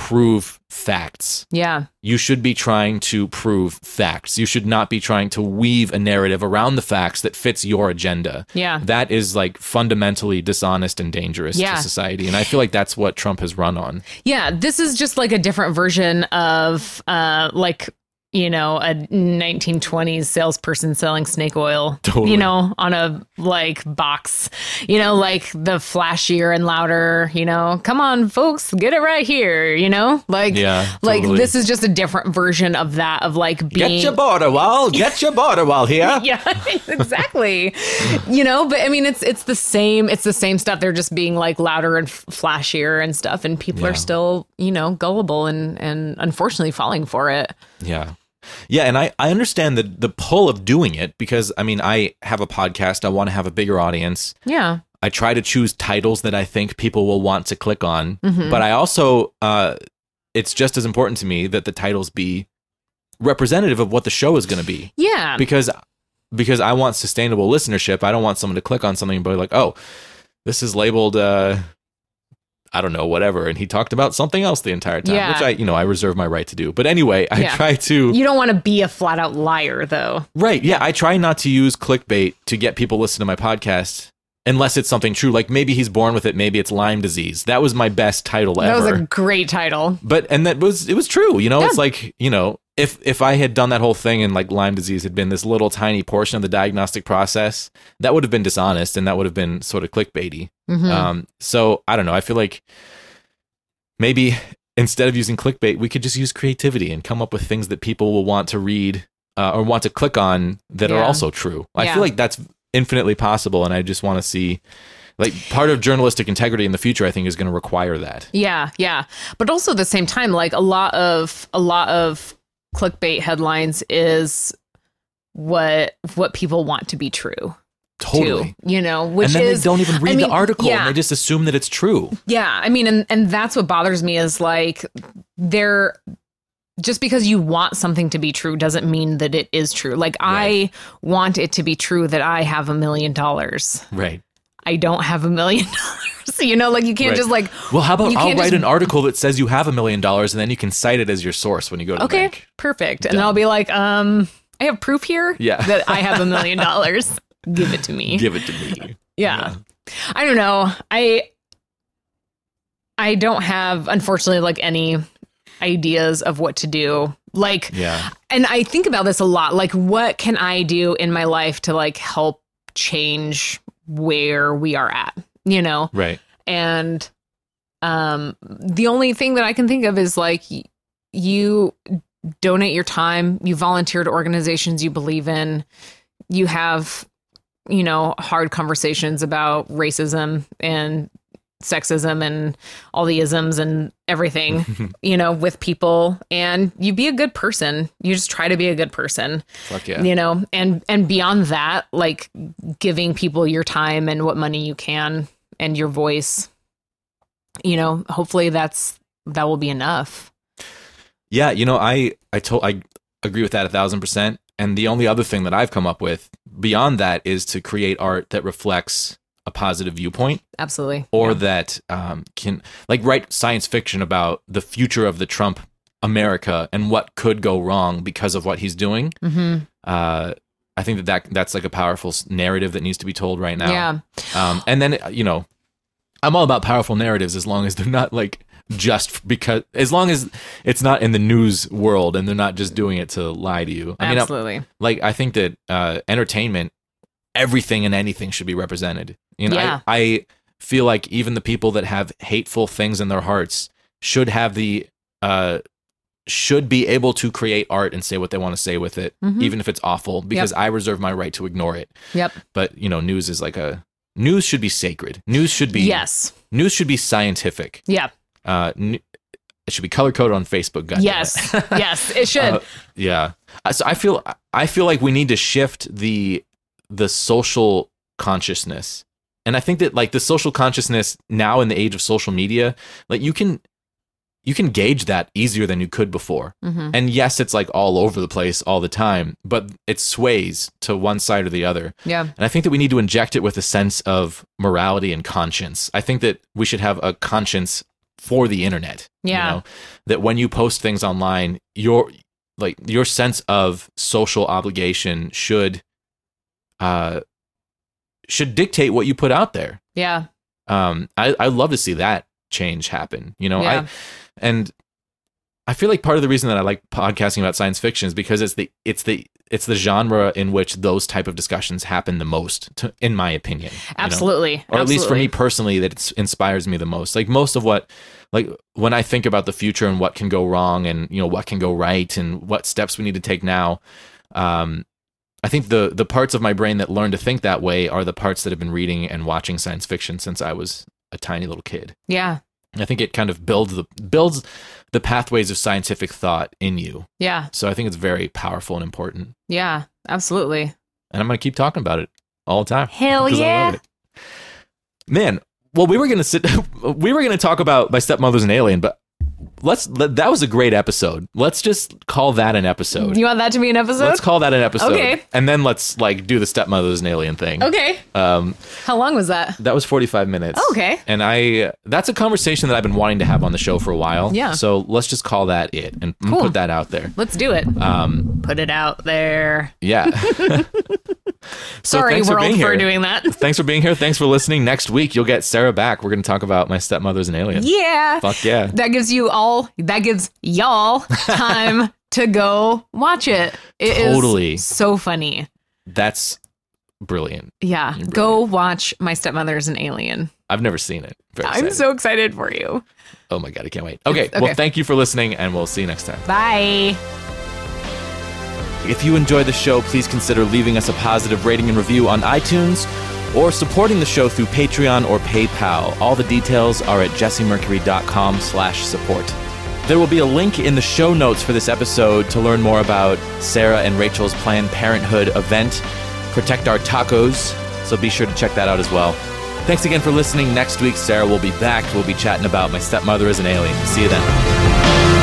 [0.00, 1.84] prove facts, yeah.
[2.00, 4.38] you should be trying to prove facts.
[4.38, 7.90] You should not be trying to weave a narrative around the facts that fits your
[7.90, 8.46] agenda.
[8.54, 8.80] Yeah.
[8.82, 11.74] That is like fundamentally dishonest and dangerous Yeah.
[11.76, 12.26] to society.
[12.26, 14.02] And I feel like that's what Trump has run on.
[14.24, 17.90] Yeah, this is just like a different version of uh like
[18.32, 22.30] you know a 1920s salesperson selling snake oil Totally.
[22.30, 24.48] you know on a like box
[24.88, 29.26] you know like the flashier and louder you know come on folks get it right
[29.26, 31.38] here you know like Yeah, like totally.
[31.38, 34.90] this is just a different version of that of like being Get your border wall.
[34.90, 36.20] Get your border wall here.
[36.22, 36.40] yeah
[36.88, 37.74] exactly
[38.28, 41.14] you know but i mean it's it's the same it's the same stuff they're just
[41.14, 43.88] being like louder and flashier and stuff and people Yeah.
[43.90, 48.14] are still you know gullible and and unfortunately falling for it Yeah.
[48.68, 52.14] Yeah, and I, I understand the the pull of doing it because I mean I
[52.22, 54.34] have a podcast, I want to have a bigger audience.
[54.44, 58.18] yeah I try to choose titles that I think people will want to click on.
[58.22, 58.50] Mhm.
[58.50, 59.76] But I also uh
[60.34, 62.46] it's just as important to me that the titles be
[63.18, 65.68] representative of what the show is going to be yeah because
[66.34, 68.04] because I want sustainable listenership.
[68.04, 69.74] I don't want someone to click on something and be like, "Oh,
[70.46, 71.56] this is labeled uh
[72.72, 73.46] I don't know, whatever.
[73.48, 75.28] And he talked about something else the entire time, Yeah.
[75.32, 76.72] which I, you know, I reserve my right to do.
[76.72, 77.56] But anyway, I Yeah.
[77.56, 80.26] try to, You don't want to be a flat out liar, though.
[80.36, 80.62] right.
[80.62, 80.78] Yeah.
[80.80, 84.10] I try not to use clickbait to get people to listen to my podcast
[84.46, 85.30] unless it's something true.
[85.32, 86.34] Like maybe he's born with it.
[86.36, 87.44] Maybe it's Lyme disease.
[87.44, 88.84] That was my best title That ever.
[88.84, 89.98] That was a great title.
[90.02, 91.38] but, and that was, it was true.
[91.38, 91.66] You know, Yeah.
[91.66, 94.74] it's like, you know, if, if I had done that whole thing and like Lyme
[94.74, 97.70] disease had been this little tiny portion of the diagnostic process,
[98.00, 100.50] that would have been dishonest and that would have been sort of clickbaity.
[100.68, 100.90] Mhm.
[100.90, 102.14] Um, so I don't know.
[102.14, 102.62] I feel like
[103.98, 104.36] maybe
[104.76, 107.80] instead of using clickbait, we could just use creativity and come up with things that
[107.80, 109.06] people will want to read
[109.36, 111.66] uh, or want to click on that are also true.
[111.74, 111.94] I Yeah.
[111.94, 112.40] feel like that's
[112.72, 114.60] infinitely possible, and I just want to see
[115.18, 117.04] like part of journalistic integrity in the future.
[117.06, 118.28] I think is going to require that.
[118.32, 119.04] Yeah, yeah.
[119.38, 122.34] But also at the same time, like a lot of a lot of
[122.74, 124.54] clickbait headlines is
[125.32, 127.54] what what people want to be true.
[127.98, 128.44] Totally.
[128.44, 130.66] Too, you know, which and then is they don't even read I mean, the article
[130.66, 130.78] yeah.
[130.78, 132.10] and they just assume that it's true.
[132.26, 134.84] Yeah, I mean, and and that's what bothers me is like
[135.36, 135.94] there.
[136.80, 139.96] Just because you want something to be true doesn't mean that it is true.
[139.96, 140.70] Like I
[141.02, 143.84] want it to be true that I have a million dollars.
[143.92, 144.22] Right.
[144.66, 146.40] I don't have a million dollars.
[146.40, 147.16] You know, like you can't Right.
[147.16, 149.72] just like Well, how about I'll write just- an article that says you have a
[149.72, 151.98] million dollars and then you can cite it as your source when you go to
[151.98, 154.28] the okay, perfect, and then I'll be like, um,
[154.60, 155.60] I have proof here Yeah.
[155.66, 157.18] that I have a million dollars.
[157.52, 158.16] Give it to me.
[158.18, 158.96] Give it to me.
[159.16, 159.54] yeah.
[160.14, 160.70] I don't know.
[160.90, 161.24] I
[162.98, 164.98] I don't have unfortunately like any
[165.62, 167.14] ideas of what to do.
[167.32, 168.10] Like Yeah.
[168.28, 169.54] and I think about this a lot.
[169.54, 172.42] Like what can I do in my life to like help
[172.74, 173.60] change
[173.90, 175.90] where we are at, you know?
[175.92, 176.20] Right.
[176.46, 177.08] And
[177.82, 180.42] um the only thing that I can think of is like
[181.12, 181.74] you
[182.40, 185.64] donate your time, you volunteer to organizations you believe in,
[186.28, 187.06] you have
[187.68, 191.10] you know hard conversations about racism and
[191.62, 192.56] sexism and
[192.94, 197.90] all the isms and everything, you know, with people and you be a good person.
[198.02, 200.02] You just try to be a good person Fuck yeah.
[200.02, 202.30] you know and and beyond that like
[202.78, 206.48] giving people your time and what money you can and your voice
[207.62, 210.30] you know hopefully that's that will be enough
[211.30, 212.82] Yeah, you know, I I told I
[213.22, 214.40] agree with that a thousand percent.
[214.58, 217.98] And the only other thing that I've come up with beyond that is to create
[217.98, 221.34] art that reflects a positive viewpoint, absolutely or Yeah.
[221.34, 225.60] that um, can like write science fiction about the future of the Trump
[226.02, 229.12] America and what could go wrong because of what he's doing.
[229.22, 229.66] Mhm.
[229.84, 230.34] Uh,
[230.76, 233.58] I think that, that that's like a powerful narrative that needs to be told right
[233.58, 233.70] now.
[233.70, 233.98] yeah
[234.34, 235.44] Um, and then you know,
[236.22, 238.40] I'm all about powerful narratives as long as they're not like
[238.76, 240.30] just because, as long as
[240.64, 243.72] it's not in the news world and they're not just doing it to lie to
[243.72, 243.96] you.
[243.98, 246.72] I mean, I'm- absolutely like I think that uh, entertainment,
[247.34, 249.16] everything and anything should be represented.
[249.40, 249.80] You know, Yeah.
[249.86, 250.26] I, I
[250.60, 253.68] feel like even the people that have hateful things in their hearts
[254.02, 254.86] should have the
[255.22, 255.58] uh,
[256.28, 259.14] should be able to create art and say what they want to say with it,
[259.24, 259.42] Mhm.
[259.42, 261.88] even if it's awful, because I reserve my right to ignore it.
[262.14, 263.84] yep But you know, news is like a
[264.14, 265.22] news should be sacred.
[265.26, 267.82] News should be yes news should be scientific.
[267.86, 268.10] yeah
[268.44, 269.00] Uh, n-
[269.66, 270.84] it should be color coded on Facebook.
[270.84, 271.04] goddammit.
[271.04, 272.60] yes yes it should Uh,
[272.96, 273.32] yeah.
[273.64, 274.22] Uh, So I feel
[274.52, 276.44] I feel like we need to shift the
[276.90, 277.88] the social
[278.18, 279.04] consciousness.
[279.46, 282.74] And I think that like the social consciousness now in the age of social media,
[283.08, 283.60] like you can
[284.42, 286.54] you can gauge that easier than you could before.
[286.64, 286.92] Mhm.
[286.94, 290.96] And yes, it's like all over the place all the time, but it sways to
[290.96, 291.92] one side or the other.
[292.06, 295.12] yeah And I think that we need to inject it with a sense of morality
[295.12, 295.90] and conscience.
[295.92, 297.84] I think that we should have a conscience
[298.16, 299.08] for the internet.
[299.22, 299.50] you Yeah.
[299.50, 299.62] know?
[300.06, 302.10] That when you post things online, your
[302.56, 305.82] like your sense of social obligation should
[306.78, 307.20] uh
[308.30, 309.80] should dictate what you put out there.
[309.94, 310.26] yeah
[310.68, 313.34] Um I I'd love to see that change happen.
[313.38, 313.82] You know, Yeah.
[313.82, 313.88] I
[314.38, 314.70] and
[315.66, 318.14] I feel like part of the reason that I like podcasting about science fiction is
[318.14, 322.18] because it's the it's the it's the genre in which those type of discussions happen
[322.18, 323.72] the most, to, in my opinion.
[323.72, 323.94] you know?
[323.98, 327.16] absolutely or at least for me personally, that it's, inspires me the most.
[327.16, 327.90] Like most of what,
[328.32, 331.26] like when I think about the future and what can go wrong, and you know
[331.26, 333.80] what can go right, and what steps we need to take now.
[334.34, 334.86] Um,
[335.42, 338.04] I think the the parts of my brain that learn to think that way are
[338.04, 341.46] the parts that have been reading and watching science fiction since I was a tiny
[341.46, 341.94] little kid.
[342.08, 342.38] yeah
[342.78, 344.44] I think it kind of builds the builds
[344.92, 347.06] the pathways of scientific thought in you.
[347.18, 349.34] yeah So I think it's very powerful and important.
[349.48, 350.74] yeah absolutely
[351.10, 352.10] And I'm going to keep talking about it
[352.46, 352.88] all the time.
[352.88, 353.76] Hell yeah.
[355.08, 355.40] Man,
[355.74, 356.44] well, we were going to sit,
[356.82, 358.98] we were going to talk about My Stepmother's an Alien, but
[359.62, 361.26] let's let, that was a great episode.
[361.34, 363.16] Let's just call that an episode.
[363.16, 364.04] You want that to be an episode?
[364.04, 364.92] Let's call that an episode.
[364.92, 365.22] Okay.
[365.32, 367.62] And then let's like do the stepmother's an alien thing.
[367.62, 367.98] okay.
[368.14, 369.56] Um, How long was that?
[369.58, 370.58] that was 45 minutes.
[370.62, 371.00] Oh, okay.
[371.06, 373.90] And I that's a conversation that I've been wanting to have on the show for
[373.90, 374.34] a while.
[374.34, 374.52] Yeah.
[374.52, 376.40] So let's just call that it and and Cool.
[376.42, 377.12] put that out there.
[377.16, 377.66] Let's do it.
[377.80, 379.72] Um, Put it out there.
[379.80, 380.10] yeah.
[381.42, 383.24] So Sorry, thanks for world, being for doing that.
[383.34, 383.94] Thanks for being here.
[383.94, 384.64] Thanks for listening.
[384.64, 386.02] Next week you'll get Sarah back.
[386.02, 387.62] We're going to talk about my stepmother's an alien.
[387.64, 388.20] Yeah.
[388.20, 388.66] Fuck yeah.
[388.74, 393.54] That gives you all, that gives y'all time to go watch it.
[393.78, 394.56] It is Totally.
[394.58, 395.48] so funny.
[395.86, 396.38] That's
[397.00, 397.54] brilliant.
[397.62, 397.96] Yeah.
[398.10, 400.28] Go watch My Stepmother's an Alien.
[400.50, 401.16] I've never seen it.
[401.34, 401.74] Very I'm excited.
[401.74, 402.84] so excited for you.
[403.30, 404.00] oh my god, I can't wait.
[404.04, 404.40] Okay, okay.
[404.40, 406.18] well, thank you for listening, and we'll see you next time.
[406.26, 407.29] Bye.
[408.90, 412.22] If you enjoy the show, please consider leaving us a positive rating and review on
[412.22, 412.86] iTunes
[413.36, 415.98] or supporting the show through Patreon or PayPal.
[416.00, 419.32] All the details are at jessemercury.com slash support.
[419.86, 422.80] There will be a link in the show notes for this episode to learn more
[422.80, 425.82] about Sarah and Rachel's Planned Parenthood event,
[426.32, 427.54] Protect Our Tacos,
[427.86, 429.12] so be sure to check that out as well.
[429.66, 430.52] Thanks again for listening.
[430.52, 431.84] Next week, Sarah will be back.
[431.94, 433.86] We'll be chatting about My Stepmother is an Alien.
[433.86, 435.19] See you then.